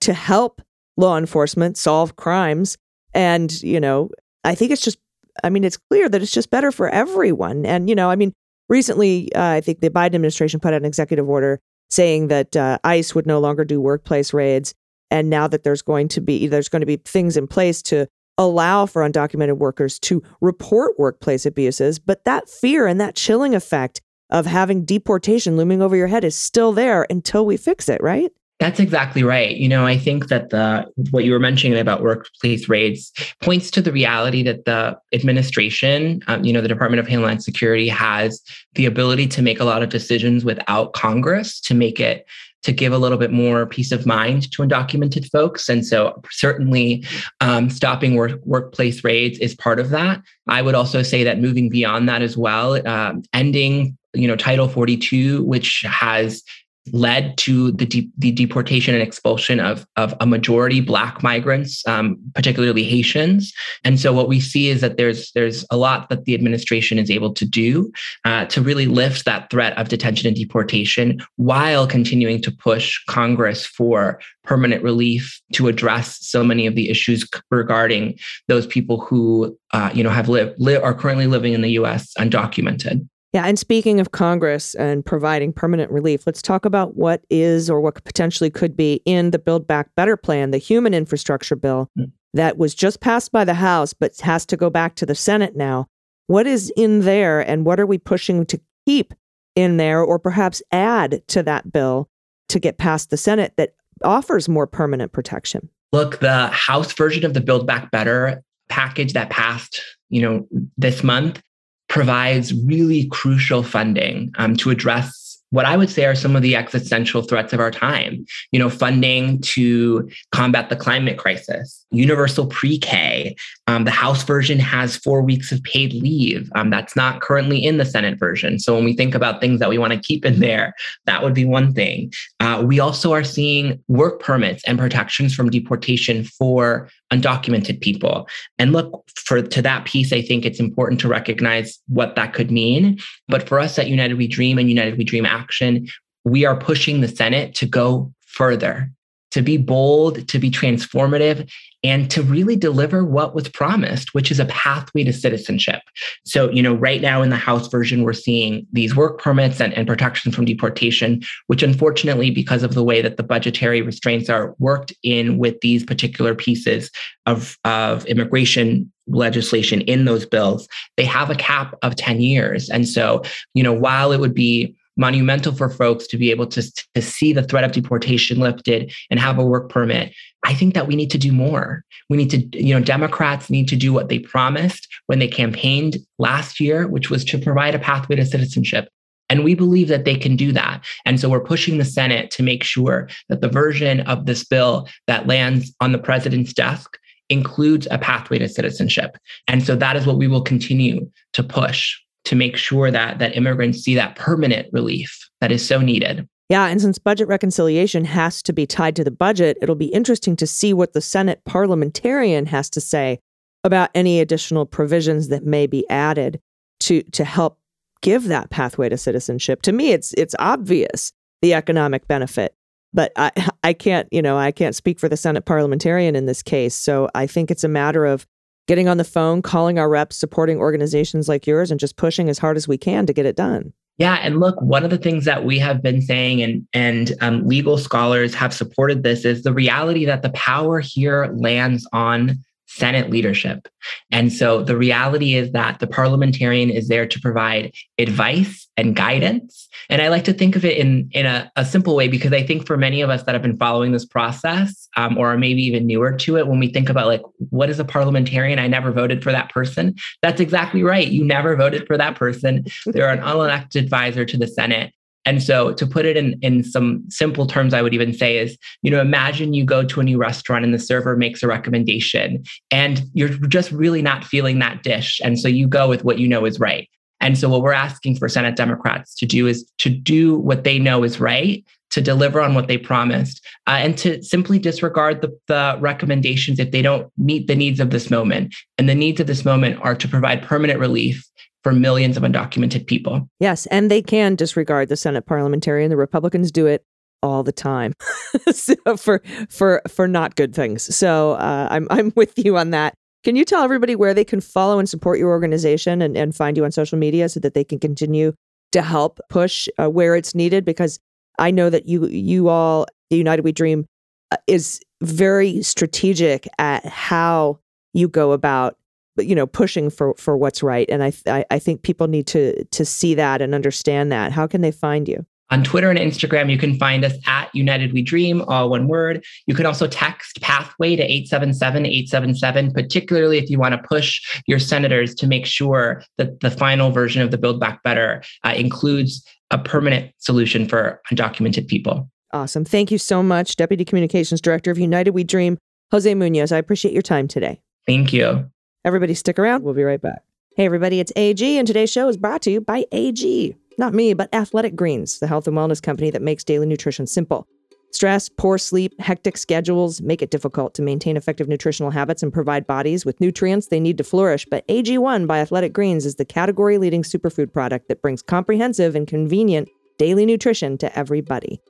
to 0.02 0.12
help 0.12 0.60
law 0.96 1.16
enforcement 1.16 1.76
solve 1.76 2.16
crimes. 2.16 2.76
And, 3.14 3.60
you 3.62 3.80
know, 3.80 4.10
I 4.44 4.54
think 4.54 4.70
it's 4.70 4.82
just 4.82 4.98
I 5.42 5.50
mean, 5.50 5.64
it's 5.64 5.76
clear 5.76 6.08
that 6.08 6.22
it's 6.22 6.32
just 6.32 6.50
better 6.50 6.72
for 6.72 6.88
everyone. 6.88 7.64
And, 7.64 7.88
you 7.88 7.94
know, 7.94 8.10
I 8.10 8.16
mean, 8.16 8.32
recently, 8.68 9.32
uh, 9.34 9.50
I 9.50 9.60
think 9.60 9.80
the 9.80 9.90
Biden 9.90 10.16
administration 10.16 10.60
put 10.60 10.74
out 10.74 10.82
an 10.82 10.86
executive 10.86 11.28
order 11.28 11.60
saying 11.90 12.28
that 12.28 12.56
uh, 12.56 12.78
ICE 12.84 13.14
would 13.14 13.26
no 13.26 13.38
longer 13.38 13.64
do 13.64 13.80
workplace 13.80 14.34
raids, 14.34 14.74
and 15.10 15.30
now 15.30 15.48
that 15.48 15.64
there's 15.64 15.82
going 15.82 16.08
to 16.08 16.20
be 16.20 16.46
there's 16.46 16.68
going 16.68 16.80
to 16.80 16.86
be 16.86 16.96
things 16.96 17.36
in 17.36 17.46
place 17.46 17.82
to 17.82 18.06
allow 18.36 18.86
for 18.86 19.02
undocumented 19.02 19.58
workers 19.58 19.98
to 19.98 20.22
report 20.40 20.98
workplace 20.98 21.44
abuses, 21.44 21.98
but 21.98 22.24
that 22.24 22.48
fear 22.48 22.86
and 22.86 23.00
that 23.00 23.16
chilling 23.16 23.54
effect 23.54 24.00
of 24.30 24.46
having 24.46 24.84
deportation 24.84 25.56
looming 25.56 25.82
over 25.82 25.96
your 25.96 26.06
head 26.06 26.24
is 26.24 26.36
still 26.36 26.72
there 26.72 27.06
until 27.10 27.44
we 27.44 27.56
fix 27.56 27.88
it, 27.88 28.00
right? 28.02 28.30
That's 28.60 28.80
exactly 28.80 29.22
right. 29.22 29.56
You 29.56 29.68
know, 29.68 29.86
I 29.86 29.96
think 29.96 30.28
that 30.28 30.50
the 30.50 30.84
what 31.10 31.24
you 31.24 31.30
were 31.30 31.38
mentioning 31.38 31.78
about 31.78 32.02
workplace 32.02 32.68
raids 32.68 33.12
points 33.40 33.70
to 33.70 33.80
the 33.80 33.92
reality 33.92 34.42
that 34.42 34.64
the 34.64 34.98
administration, 35.12 36.20
um, 36.26 36.44
you 36.44 36.52
know, 36.52 36.60
the 36.60 36.66
Department 36.66 36.98
of 36.98 37.08
Homeland 37.08 37.44
Security 37.44 37.88
has 37.88 38.42
the 38.74 38.84
ability 38.84 39.28
to 39.28 39.42
make 39.42 39.60
a 39.60 39.64
lot 39.64 39.84
of 39.84 39.90
decisions 39.90 40.44
without 40.44 40.92
Congress 40.92 41.60
to 41.60 41.74
make 41.74 42.00
it 42.00 42.26
to 42.64 42.72
give 42.72 42.92
a 42.92 42.98
little 42.98 43.18
bit 43.18 43.30
more 43.30 43.66
peace 43.66 43.92
of 43.92 44.06
mind 44.06 44.50
to 44.52 44.62
undocumented 44.62 45.30
folks. 45.30 45.68
And 45.68 45.86
so, 45.86 46.20
certainly, 46.30 47.04
um, 47.40 47.70
stopping 47.70 48.14
work, 48.14 48.40
workplace 48.44 49.04
raids 49.04 49.38
is 49.38 49.54
part 49.54 49.78
of 49.78 49.90
that. 49.90 50.20
I 50.48 50.62
would 50.62 50.74
also 50.74 51.02
say 51.02 51.24
that 51.24 51.40
moving 51.40 51.68
beyond 51.68 52.08
that 52.08 52.22
as 52.22 52.36
well, 52.36 52.86
um, 52.86 53.22
ending 53.32 53.96
you 54.14 54.26
know 54.26 54.36
title 54.36 54.68
42 54.68 55.44
which 55.44 55.84
has 55.86 56.42
led 56.92 57.36
to 57.38 57.72
the, 57.72 57.86
de- 57.86 58.10
the 58.18 58.32
deportation 58.32 58.94
and 58.94 59.02
expulsion 59.02 59.60
of, 59.60 59.86
of 59.96 60.14
a 60.20 60.26
majority 60.26 60.80
Black 60.80 61.22
migrants, 61.22 61.86
um, 61.86 62.18
particularly 62.34 62.84
Haitians. 62.84 63.52
And 63.84 64.00
so 64.00 64.12
what 64.12 64.28
we 64.28 64.40
see 64.40 64.68
is 64.68 64.80
that 64.80 64.96
there's 64.96 65.32
there's 65.32 65.64
a 65.70 65.76
lot 65.76 66.08
that 66.08 66.24
the 66.24 66.34
administration 66.34 66.98
is 66.98 67.10
able 67.10 67.32
to 67.34 67.44
do 67.44 67.92
uh, 68.24 68.46
to 68.46 68.60
really 68.60 68.86
lift 68.86 69.24
that 69.24 69.50
threat 69.50 69.76
of 69.76 69.88
detention 69.88 70.26
and 70.26 70.36
deportation 70.36 71.20
while 71.36 71.86
continuing 71.86 72.40
to 72.42 72.50
push 72.50 72.98
Congress 73.06 73.66
for 73.66 74.20
permanent 74.44 74.82
relief 74.82 75.40
to 75.52 75.68
address 75.68 76.18
so 76.26 76.42
many 76.42 76.66
of 76.66 76.74
the 76.74 76.88
issues 76.88 77.28
regarding 77.50 78.18
those 78.48 78.66
people 78.66 79.00
who 79.00 79.56
uh, 79.72 79.90
you 79.92 80.02
know 80.02 80.10
have 80.10 80.28
lived 80.28 80.54
li- 80.58 80.76
are 80.76 80.94
currently 80.94 81.26
living 81.26 81.52
in 81.52 81.62
the 81.62 81.70
U.S. 81.70 82.12
undocumented. 82.18 83.06
Yeah, 83.34 83.44
and 83.44 83.58
speaking 83.58 84.00
of 84.00 84.12
Congress 84.12 84.74
and 84.76 85.04
providing 85.04 85.52
permanent 85.52 85.90
relief, 85.90 86.26
let's 86.26 86.40
talk 86.40 86.64
about 86.64 86.96
what 86.96 87.24
is 87.28 87.68
or 87.68 87.80
what 87.80 88.02
potentially 88.02 88.48
could 88.48 88.74
be 88.74 89.02
in 89.04 89.32
the 89.32 89.38
Build 89.38 89.66
Back 89.66 89.94
Better 89.96 90.16
plan, 90.16 90.50
the 90.50 90.58
human 90.58 90.94
infrastructure 90.94 91.56
bill 91.56 91.90
mm. 91.98 92.10
that 92.32 92.56
was 92.56 92.74
just 92.74 93.00
passed 93.00 93.30
by 93.30 93.44
the 93.44 93.54
House 93.54 93.92
but 93.92 94.18
has 94.20 94.46
to 94.46 94.56
go 94.56 94.70
back 94.70 94.94
to 94.96 95.06
the 95.06 95.14
Senate 95.14 95.56
now. 95.56 95.86
What 96.26 96.46
is 96.46 96.72
in 96.74 97.02
there 97.02 97.40
and 97.40 97.66
what 97.66 97.78
are 97.78 97.86
we 97.86 97.98
pushing 97.98 98.46
to 98.46 98.60
keep 98.86 99.12
in 99.54 99.76
there 99.76 100.02
or 100.02 100.18
perhaps 100.18 100.62
add 100.72 101.22
to 101.28 101.42
that 101.42 101.70
bill 101.70 102.08
to 102.48 102.58
get 102.58 102.78
past 102.78 103.10
the 103.10 103.16
Senate 103.18 103.52
that 103.58 103.74
offers 104.04 104.48
more 104.48 104.66
permanent 104.66 105.12
protection? 105.12 105.68
Look, 105.92 106.20
the 106.20 106.46
House 106.48 106.94
version 106.94 107.26
of 107.26 107.34
the 107.34 107.42
Build 107.42 107.66
Back 107.66 107.90
Better 107.90 108.42
package 108.70 109.12
that 109.12 109.28
passed, 109.28 109.82
you 110.08 110.22
know, 110.22 110.46
this 110.78 111.04
month 111.04 111.42
provides 111.88 112.54
really 112.54 113.06
crucial 113.08 113.62
funding 113.62 114.32
um, 114.38 114.56
to 114.56 114.70
address 114.70 115.28
what 115.50 115.64
I 115.64 115.76
would 115.76 115.88
say 115.88 116.04
are 116.04 116.14
some 116.14 116.36
of 116.36 116.42
the 116.42 116.56
existential 116.56 117.22
threats 117.22 117.52
of 117.52 117.60
our 117.60 117.70
time. 117.70 118.26
You 118.52 118.58
know, 118.58 118.68
funding 118.68 119.40
to 119.42 120.10
combat 120.30 120.68
the 120.68 120.76
climate 120.76 121.16
crisis, 121.16 121.86
universal 121.90 122.46
pre-K. 122.46 123.34
Um, 123.66 123.84
the 123.84 123.90
House 123.90 124.22
version 124.22 124.58
has 124.58 124.96
four 124.96 125.22
weeks 125.22 125.52
of 125.52 125.62
paid 125.62 125.92
leave. 125.94 126.50
Um, 126.54 126.70
that's 126.70 126.94
not 126.94 127.20
currently 127.20 127.64
in 127.64 127.78
the 127.78 127.84
Senate 127.84 128.18
version. 128.18 128.58
So 128.58 128.74
when 128.74 128.84
we 128.84 128.94
think 128.94 129.14
about 129.14 129.40
things 129.40 129.60
that 129.60 129.68
we 129.68 129.78
want 129.78 129.92
to 129.92 129.98
keep 129.98 130.24
in 130.24 130.40
there, 130.40 130.74
that 131.06 131.22
would 131.22 131.34
be 131.34 131.44
one 131.44 131.72
thing. 131.72 132.12
Uh, 132.40 132.62
we 132.66 132.80
also 132.80 133.12
are 133.12 133.24
seeing 133.24 133.82
work 133.88 134.20
permits 134.20 134.62
and 134.64 134.78
protections 134.78 135.34
from 135.34 135.50
deportation 135.50 136.24
for 136.24 136.90
undocumented 137.12 137.80
people. 137.80 138.28
And 138.58 138.72
look, 138.72 139.04
for 139.16 139.40
to 139.40 139.62
that 139.62 139.84
piece, 139.86 140.12
I 140.12 140.22
think 140.22 140.44
it's 140.44 140.60
important 140.60 141.00
to 141.00 141.08
recognize 141.08 141.78
what 141.88 142.16
that 142.16 142.34
could 142.34 142.50
mean. 142.50 142.98
But 143.28 143.48
for 143.48 143.58
us 143.58 143.78
at 143.78 143.88
United 143.88 144.18
We 144.18 144.26
Dream 144.26 144.58
and 144.58 144.68
United 144.68 144.98
We 144.98 145.04
Dream 145.04 145.24
Action, 145.26 145.88
we 146.24 146.44
are 146.44 146.56
pushing 146.56 147.00
the 147.00 147.08
Senate 147.08 147.54
to 147.54 147.66
go 147.66 148.12
further, 148.26 148.90
to 149.30 149.42
be 149.42 149.56
bold, 149.56 150.26
to 150.28 150.38
be 150.38 150.50
transformative, 150.50 151.50
and 151.84 152.10
to 152.10 152.22
really 152.22 152.56
deliver 152.56 153.04
what 153.04 153.34
was 153.34 153.48
promised, 153.48 154.12
which 154.12 154.32
is 154.32 154.40
a 154.40 154.46
pathway 154.46 155.04
to 155.04 155.12
citizenship. 155.12 155.80
So, 156.24 156.50
you 156.50 156.62
know, 156.62 156.74
right 156.74 157.00
now 157.00 157.22
in 157.22 157.30
the 157.30 157.36
House 157.36 157.68
version, 157.68 158.02
we're 158.02 158.14
seeing 158.14 158.66
these 158.72 158.96
work 158.96 159.20
permits 159.20 159.60
and, 159.60 159.72
and 159.74 159.86
protections 159.86 160.34
from 160.34 160.44
deportation, 160.44 161.22
which 161.46 161.62
unfortunately, 161.62 162.30
because 162.30 162.64
of 162.64 162.74
the 162.74 162.82
way 162.82 163.00
that 163.00 163.16
the 163.16 163.22
budgetary 163.22 163.80
restraints 163.80 164.28
are 164.28 164.56
worked 164.58 164.92
in 165.04 165.38
with 165.38 165.60
these 165.60 165.84
particular 165.84 166.34
pieces 166.34 166.90
of, 167.26 167.56
of 167.64 168.04
immigration 168.06 168.90
legislation 169.06 169.80
in 169.82 170.04
those 170.04 170.26
bills, 170.26 170.68
they 170.96 171.04
have 171.04 171.30
a 171.30 171.36
cap 171.36 171.74
of 171.82 171.94
10 171.94 172.20
years. 172.20 172.68
And 172.68 172.88
so, 172.88 173.22
you 173.54 173.62
know, 173.62 173.72
while 173.72 174.10
it 174.10 174.18
would 174.18 174.34
be 174.34 174.76
monumental 174.98 175.54
for 175.54 175.70
folks 175.70 176.06
to 176.08 176.18
be 176.18 176.30
able 176.30 176.46
to, 176.48 176.62
to 176.94 177.00
see 177.00 177.32
the 177.32 177.42
threat 177.42 177.64
of 177.64 177.72
deportation 177.72 178.38
lifted 178.40 178.92
and 179.10 179.18
have 179.18 179.38
a 179.38 179.44
work 179.44 179.70
permit. 179.70 180.12
I 180.44 180.52
think 180.52 180.74
that 180.74 180.86
we 180.86 180.96
need 180.96 181.10
to 181.12 181.18
do 181.18 181.32
more. 181.32 181.84
We 182.10 182.16
need 182.16 182.30
to, 182.30 182.38
you 182.64 182.74
know, 182.74 182.84
Democrats 182.84 183.48
need 183.48 183.68
to 183.68 183.76
do 183.76 183.92
what 183.92 184.08
they 184.08 184.18
promised 184.18 184.88
when 185.06 185.20
they 185.20 185.28
campaigned 185.28 185.96
last 186.18 186.60
year, 186.60 186.86
which 186.86 187.10
was 187.10 187.24
to 187.26 187.38
provide 187.38 187.74
a 187.74 187.78
pathway 187.78 188.16
to 188.16 188.26
citizenship. 188.26 188.88
And 189.30 189.44
we 189.44 189.54
believe 189.54 189.88
that 189.88 190.04
they 190.04 190.16
can 190.16 190.36
do 190.36 190.52
that. 190.52 190.84
And 191.04 191.20
so 191.20 191.28
we're 191.28 191.40
pushing 191.40 191.78
the 191.78 191.84
Senate 191.84 192.30
to 192.32 192.42
make 192.42 192.64
sure 192.64 193.08
that 193.28 193.40
the 193.40 193.48
version 193.48 194.00
of 194.00 194.26
this 194.26 194.44
bill 194.44 194.88
that 195.06 195.26
lands 195.26 195.74
on 195.80 195.92
the 195.92 195.98
president's 195.98 196.52
desk 196.52 196.98
includes 197.28 197.86
a 197.90 197.98
pathway 197.98 198.38
to 198.38 198.48
citizenship. 198.48 199.18
And 199.46 199.62
so 199.62 199.76
that 199.76 199.96
is 199.96 200.06
what 200.06 200.16
we 200.16 200.28
will 200.28 200.40
continue 200.40 201.10
to 201.34 201.42
push 201.42 201.94
to 202.24 202.36
make 202.36 202.56
sure 202.56 202.90
that 202.90 203.18
that 203.18 203.36
immigrants 203.36 203.80
see 203.80 203.94
that 203.94 204.16
permanent 204.16 204.68
relief 204.72 205.28
that 205.40 205.52
is 205.52 205.66
so 205.66 205.80
needed. 205.80 206.28
Yeah, 206.48 206.66
and 206.66 206.80
since 206.80 206.98
budget 206.98 207.28
reconciliation 207.28 208.06
has 208.06 208.42
to 208.42 208.52
be 208.52 208.66
tied 208.66 208.96
to 208.96 209.04
the 209.04 209.10
budget, 209.10 209.58
it'll 209.60 209.74
be 209.74 209.86
interesting 209.86 210.34
to 210.36 210.46
see 210.46 210.72
what 210.72 210.94
the 210.94 211.02
Senate 211.02 211.42
parliamentarian 211.44 212.46
has 212.46 212.70
to 212.70 212.80
say 212.80 213.20
about 213.64 213.90
any 213.94 214.20
additional 214.20 214.64
provisions 214.64 215.28
that 215.28 215.44
may 215.44 215.66
be 215.66 215.88
added 215.90 216.40
to 216.80 217.02
to 217.02 217.24
help 217.24 217.58
give 218.00 218.24
that 218.24 218.50
pathway 218.50 218.88
to 218.88 218.96
citizenship. 218.96 219.62
To 219.62 219.72
me, 219.72 219.92
it's 219.92 220.14
it's 220.14 220.34
obvious 220.38 221.12
the 221.42 221.54
economic 221.54 222.06
benefit, 222.08 222.54
but 222.94 223.12
I 223.16 223.30
I 223.62 223.72
can't 223.74 224.08
you 224.10 224.22
know 224.22 224.38
I 224.38 224.52
can't 224.52 224.74
speak 224.74 224.98
for 224.98 225.08
the 225.08 225.16
Senate 225.16 225.44
parliamentarian 225.44 226.16
in 226.16 226.26
this 226.26 226.42
case. 226.42 226.74
So 226.74 227.10
I 227.14 227.26
think 227.26 227.50
it's 227.50 227.64
a 227.64 227.68
matter 227.68 228.06
of 228.06 228.26
getting 228.68 228.86
on 228.86 228.98
the 228.98 229.04
phone, 229.04 229.42
calling 229.42 229.78
our 229.78 229.88
reps, 229.88 230.14
supporting 230.14 230.58
organizations 230.58 231.28
like 231.28 231.46
yours, 231.46 231.72
and 231.72 231.80
just 231.80 231.96
pushing 231.96 232.28
as 232.28 232.38
hard 232.38 232.56
as 232.56 232.68
we 232.68 232.78
can 232.78 233.06
to 233.06 233.12
get 233.12 233.26
it 233.26 233.34
done. 233.34 233.72
Yeah, 233.96 234.20
and 234.22 234.38
look, 234.38 234.60
one 234.62 234.84
of 234.84 234.90
the 234.90 234.98
things 234.98 235.24
that 235.24 235.44
we 235.44 235.58
have 235.58 235.82
been 235.82 236.00
saying, 236.00 236.40
and 236.40 236.64
and 236.72 237.14
um, 237.20 237.48
legal 237.48 237.78
scholars 237.78 238.32
have 238.34 238.54
supported 238.54 239.02
this, 239.02 239.24
is 239.24 239.42
the 239.42 239.52
reality 239.52 240.04
that 240.04 240.22
the 240.22 240.30
power 240.30 240.78
here 240.78 241.34
lands 241.34 241.88
on 241.92 242.38
Senate 242.78 243.10
leadership. 243.10 243.68
And 244.12 244.32
so 244.32 244.62
the 244.62 244.76
reality 244.76 245.34
is 245.34 245.52
that 245.52 245.80
the 245.80 245.86
parliamentarian 245.86 246.70
is 246.70 246.88
there 246.88 247.06
to 247.06 247.20
provide 247.20 247.74
advice 247.98 248.68
and 248.76 248.94
guidance. 248.94 249.68
And 249.90 250.00
I 250.00 250.08
like 250.08 250.24
to 250.24 250.32
think 250.32 250.54
of 250.54 250.64
it 250.64 250.76
in, 250.76 251.08
in 251.12 251.26
a, 251.26 251.50
a 251.56 251.64
simple 251.64 251.96
way 251.96 252.06
because 252.08 252.32
I 252.32 252.42
think 252.42 252.66
for 252.66 252.76
many 252.76 253.00
of 253.00 253.10
us 253.10 253.24
that 253.24 253.34
have 253.34 253.42
been 253.42 253.56
following 253.56 253.92
this 253.92 254.04
process 254.04 254.88
um, 254.96 255.18
or 255.18 255.36
maybe 255.36 255.62
even 255.62 255.86
newer 255.86 256.12
to 256.12 256.38
it, 256.38 256.46
when 256.46 256.60
we 256.60 256.68
think 256.68 256.88
about 256.88 257.08
like, 257.08 257.22
what 257.50 257.70
is 257.70 257.80
a 257.80 257.84
parliamentarian? 257.84 258.58
I 258.58 258.68
never 258.68 258.92
voted 258.92 259.22
for 259.22 259.32
that 259.32 259.50
person. 259.50 259.96
That's 260.22 260.40
exactly 260.40 260.82
right. 260.82 261.08
You 261.08 261.24
never 261.24 261.56
voted 261.56 261.86
for 261.86 261.96
that 261.96 262.14
person. 262.14 262.64
They're 262.86 263.12
an 263.12 263.20
unelected 263.20 263.76
advisor 263.76 264.24
to 264.24 264.36
the 264.36 264.46
Senate. 264.46 264.92
And 265.28 265.42
so 265.42 265.74
to 265.74 265.86
put 265.86 266.06
it 266.06 266.16
in, 266.16 266.38
in 266.40 266.64
some 266.64 267.04
simple 267.10 267.46
terms, 267.46 267.74
I 267.74 267.82
would 267.82 267.92
even 267.92 268.14
say 268.14 268.38
is, 268.38 268.56
you 268.80 268.90
know, 268.90 268.98
imagine 268.98 269.52
you 269.52 269.62
go 269.62 269.84
to 269.84 270.00
a 270.00 270.02
new 270.02 270.16
restaurant 270.16 270.64
and 270.64 270.72
the 270.72 270.78
server 270.78 271.18
makes 271.18 271.42
a 271.42 271.46
recommendation 271.46 272.42
and 272.70 273.02
you're 273.12 273.28
just 273.28 273.70
really 273.70 274.00
not 274.00 274.24
feeling 274.24 274.58
that 274.60 274.82
dish. 274.82 275.20
And 275.22 275.38
so 275.38 275.46
you 275.46 275.68
go 275.68 275.86
with 275.86 276.02
what 276.02 276.18
you 276.18 276.28
know 276.28 276.46
is 276.46 276.58
right. 276.58 276.88
And 277.20 277.36
so 277.36 277.50
what 277.50 277.60
we're 277.60 277.74
asking 277.74 278.16
for 278.16 278.26
Senate 278.26 278.56
Democrats 278.56 279.14
to 279.16 279.26
do 279.26 279.46
is 279.46 279.70
to 279.78 279.90
do 279.90 280.38
what 280.38 280.64
they 280.64 280.78
know 280.78 281.04
is 281.04 281.20
right, 281.20 281.62
to 281.90 282.00
deliver 282.00 282.40
on 282.40 282.54
what 282.54 282.68
they 282.68 282.78
promised, 282.78 283.44
uh, 283.66 283.80
and 283.82 283.98
to 283.98 284.22
simply 284.22 284.58
disregard 284.58 285.20
the, 285.20 285.38
the 285.46 285.76
recommendations 285.78 286.58
if 286.58 286.70
they 286.70 286.80
don't 286.80 287.12
meet 287.18 287.48
the 287.48 287.56
needs 287.56 287.80
of 287.80 287.90
this 287.90 288.10
moment. 288.10 288.54
And 288.78 288.88
the 288.88 288.94
needs 288.94 289.20
of 289.20 289.26
this 289.26 289.44
moment 289.44 289.78
are 289.82 289.94
to 289.94 290.08
provide 290.08 290.42
permanent 290.42 290.80
relief 290.80 291.22
for 291.68 291.74
millions 291.74 292.16
of 292.16 292.22
undocumented 292.22 292.86
people. 292.86 293.28
Yes, 293.40 293.66
and 293.66 293.90
they 293.90 294.00
can 294.00 294.36
disregard 294.36 294.88
the 294.88 294.96
Senate 294.96 295.26
parliamentarian. 295.26 295.90
The 295.90 295.98
Republicans 295.98 296.50
do 296.50 296.66
it 296.66 296.82
all 297.22 297.42
the 297.42 297.52
time 297.52 297.92
so 298.52 298.74
for 298.96 299.20
for 299.50 299.82
for 299.86 300.08
not 300.08 300.36
good 300.36 300.54
things. 300.54 300.94
So 300.94 301.32
uh, 301.32 301.68
I'm 301.70 301.86
I'm 301.90 302.12
with 302.16 302.32
you 302.38 302.56
on 302.56 302.70
that. 302.70 302.94
Can 303.22 303.36
you 303.36 303.44
tell 303.44 303.62
everybody 303.62 303.96
where 303.96 304.14
they 304.14 304.24
can 304.24 304.40
follow 304.40 304.78
and 304.78 304.88
support 304.88 305.18
your 305.18 305.28
organization 305.28 306.00
and, 306.00 306.16
and 306.16 306.34
find 306.34 306.56
you 306.56 306.64
on 306.64 306.72
social 306.72 306.96
media 306.96 307.28
so 307.28 307.40
that 307.40 307.52
they 307.52 307.64
can 307.64 307.78
continue 307.78 308.32
to 308.72 308.80
help 308.80 309.18
push 309.28 309.68
uh, 309.78 309.90
where 309.90 310.14
it's 310.14 310.34
needed? 310.34 310.64
Because 310.64 310.98
I 311.38 311.50
know 311.50 311.68
that 311.68 311.86
you 311.86 312.06
you 312.06 312.48
all 312.48 312.86
the 313.10 313.16
United 313.18 313.44
We 313.44 313.52
Dream 313.52 313.84
uh, 314.30 314.36
is 314.46 314.80
very 315.02 315.62
strategic 315.62 316.48
at 316.58 316.86
how 316.86 317.58
you 317.92 318.08
go 318.08 318.32
about 318.32 318.78
you 319.18 319.34
know 319.34 319.46
pushing 319.46 319.90
for 319.90 320.14
for 320.14 320.36
what's 320.36 320.62
right 320.62 320.88
and 320.90 321.02
I, 321.02 321.12
I 321.26 321.44
i 321.50 321.58
think 321.58 321.82
people 321.82 322.08
need 322.08 322.26
to 322.28 322.64
to 322.64 322.84
see 322.84 323.14
that 323.14 323.40
and 323.42 323.54
understand 323.54 324.12
that 324.12 324.32
how 324.32 324.46
can 324.46 324.60
they 324.60 324.72
find 324.72 325.08
you 325.08 325.26
on 325.50 325.64
Twitter 325.64 325.88
and 325.88 325.98
Instagram, 325.98 326.50
you 326.50 326.58
can 326.58 326.78
find 326.78 327.04
us 327.04 327.14
at 327.26 327.48
United 327.54 327.92
We 327.92 328.02
Dream, 328.02 328.42
all 328.42 328.68
one 328.70 328.86
word. 328.86 329.24
You 329.46 329.54
can 329.54 329.66
also 329.66 329.86
text 329.86 330.40
Pathway 330.42 330.96
to 330.96 331.02
877 331.02 331.86
877, 331.86 332.72
particularly 332.72 333.38
if 333.38 333.48
you 333.48 333.58
want 333.58 333.72
to 333.72 333.88
push 333.88 334.20
your 334.46 334.58
senators 334.58 335.14
to 335.16 335.26
make 335.26 335.46
sure 335.46 336.02
that 336.18 336.40
the 336.40 336.50
final 336.50 336.90
version 336.90 337.22
of 337.22 337.30
the 337.30 337.38
Build 337.38 337.60
Back 337.60 337.82
Better 337.82 338.22
uh, 338.44 338.52
includes 338.54 339.26
a 339.50 339.58
permanent 339.58 340.12
solution 340.18 340.68
for 340.68 341.00
undocumented 341.10 341.66
people. 341.66 342.10
Awesome. 342.32 342.64
Thank 342.64 342.90
you 342.90 342.98
so 342.98 343.22
much, 343.22 343.56
Deputy 343.56 343.86
Communications 343.86 344.42
Director 344.42 344.70
of 344.70 344.78
United 344.78 345.12
We 345.12 345.24
Dream, 345.24 345.56
Jose 345.92 346.14
Munoz. 346.14 346.52
I 346.52 346.58
appreciate 346.58 346.92
your 346.92 347.02
time 347.02 347.26
today. 347.26 347.62
Thank 347.86 348.12
you. 348.12 348.50
Everybody, 348.84 349.14
stick 349.14 349.38
around. 349.38 349.64
We'll 349.64 349.74
be 349.74 349.82
right 349.82 350.00
back. 350.00 350.22
Hey, 350.54 350.64
everybody, 350.64 351.00
it's 351.00 351.12
AG, 351.16 351.58
and 351.58 351.66
today's 351.66 351.90
show 351.90 352.08
is 352.08 352.16
brought 352.16 352.42
to 352.42 352.50
you 352.50 352.60
by 352.60 352.84
AG. 352.92 353.56
Not 353.76 353.92
me, 353.92 354.14
but 354.14 354.32
Athletic 354.32 354.76
Greens, 354.76 355.18
the 355.18 355.26
health 355.26 355.48
and 355.48 355.56
wellness 355.56 355.82
company 355.82 356.10
that 356.10 356.22
makes 356.22 356.44
daily 356.44 356.66
nutrition 356.66 357.06
simple. 357.06 357.46
Stress, 357.90 358.28
poor 358.28 358.56
sleep, 358.56 358.98
hectic 359.00 359.36
schedules 359.36 360.00
make 360.00 360.22
it 360.22 360.30
difficult 360.30 360.74
to 360.74 360.82
maintain 360.82 361.16
effective 361.16 361.48
nutritional 361.48 361.90
habits 361.90 362.22
and 362.22 362.32
provide 362.32 362.66
bodies 362.66 363.04
with 363.04 363.20
nutrients 363.20 363.68
they 363.68 363.80
need 363.80 363.98
to 363.98 364.04
flourish. 364.04 364.46
But 364.48 364.66
AG1 364.68 365.26
by 365.26 365.40
Athletic 365.40 365.72
Greens 365.72 366.06
is 366.06 366.14
the 366.16 366.24
category 366.24 366.78
leading 366.78 367.02
superfood 367.02 367.52
product 367.52 367.88
that 367.88 368.02
brings 368.02 368.22
comprehensive 368.22 368.94
and 368.94 369.08
convenient 369.08 369.68
daily 369.96 370.24
nutrition 370.24 370.78
to 370.78 370.96
everybody. 370.96 371.60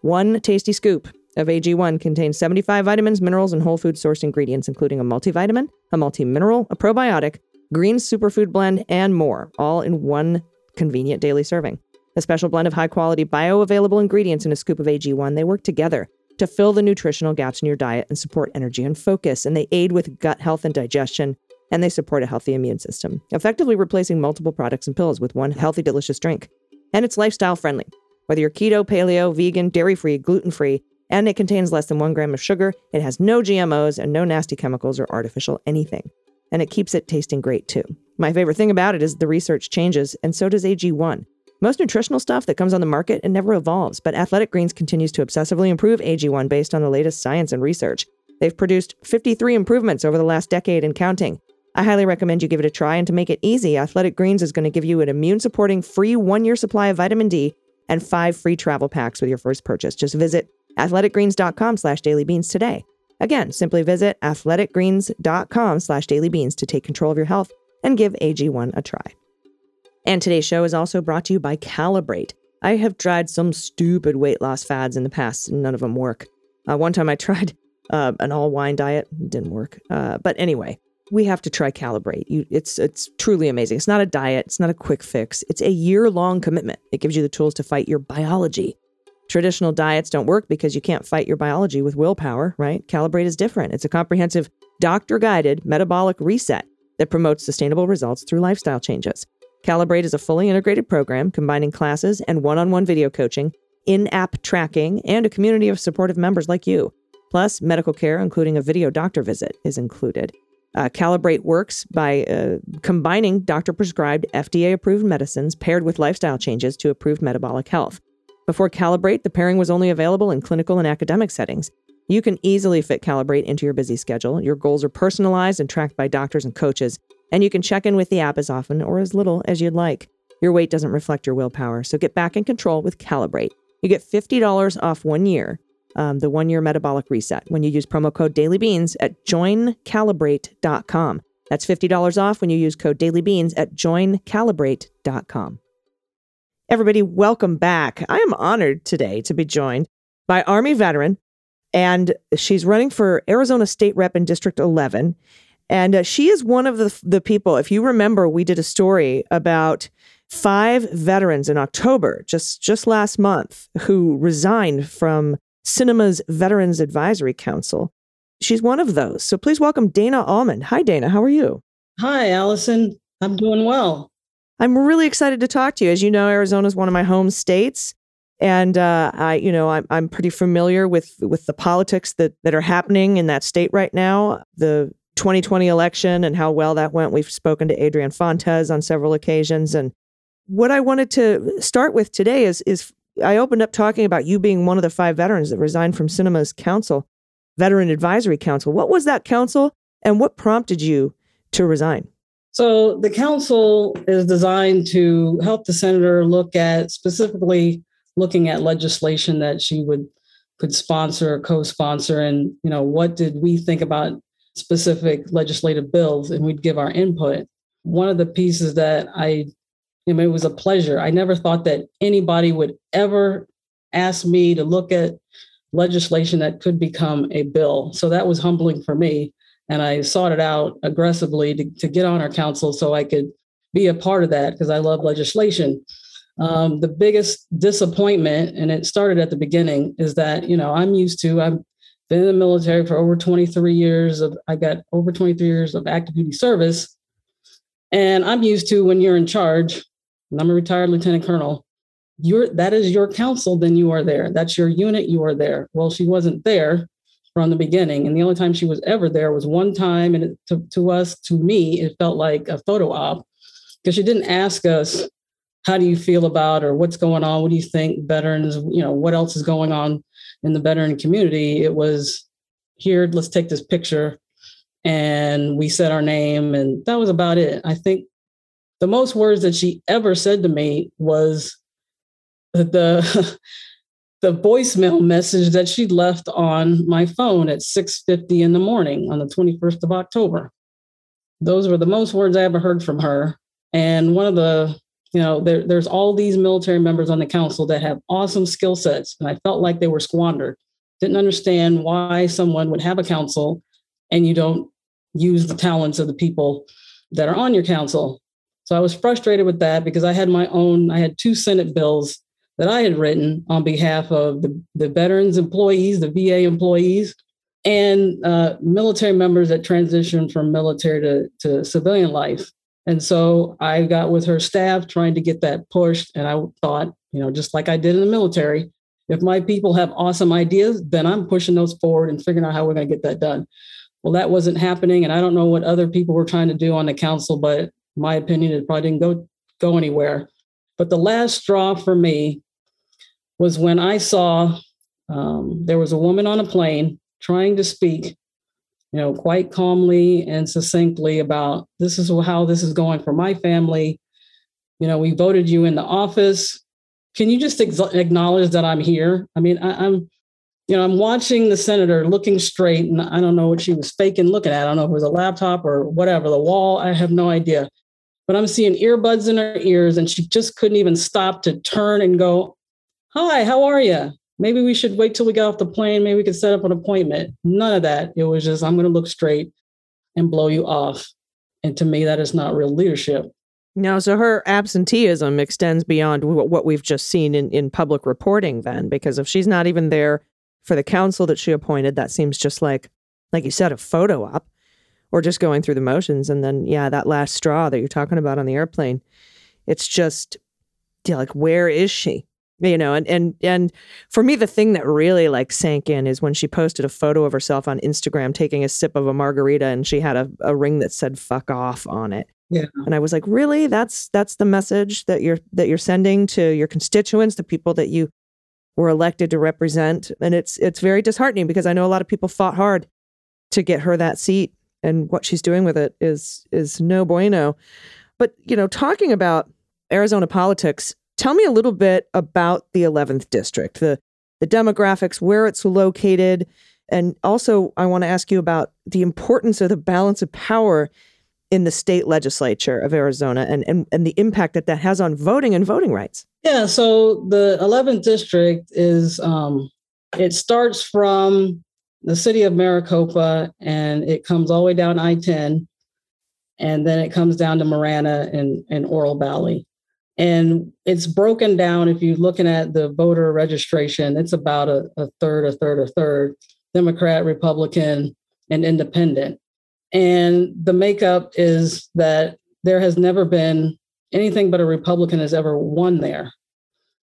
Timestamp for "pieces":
218.26-218.74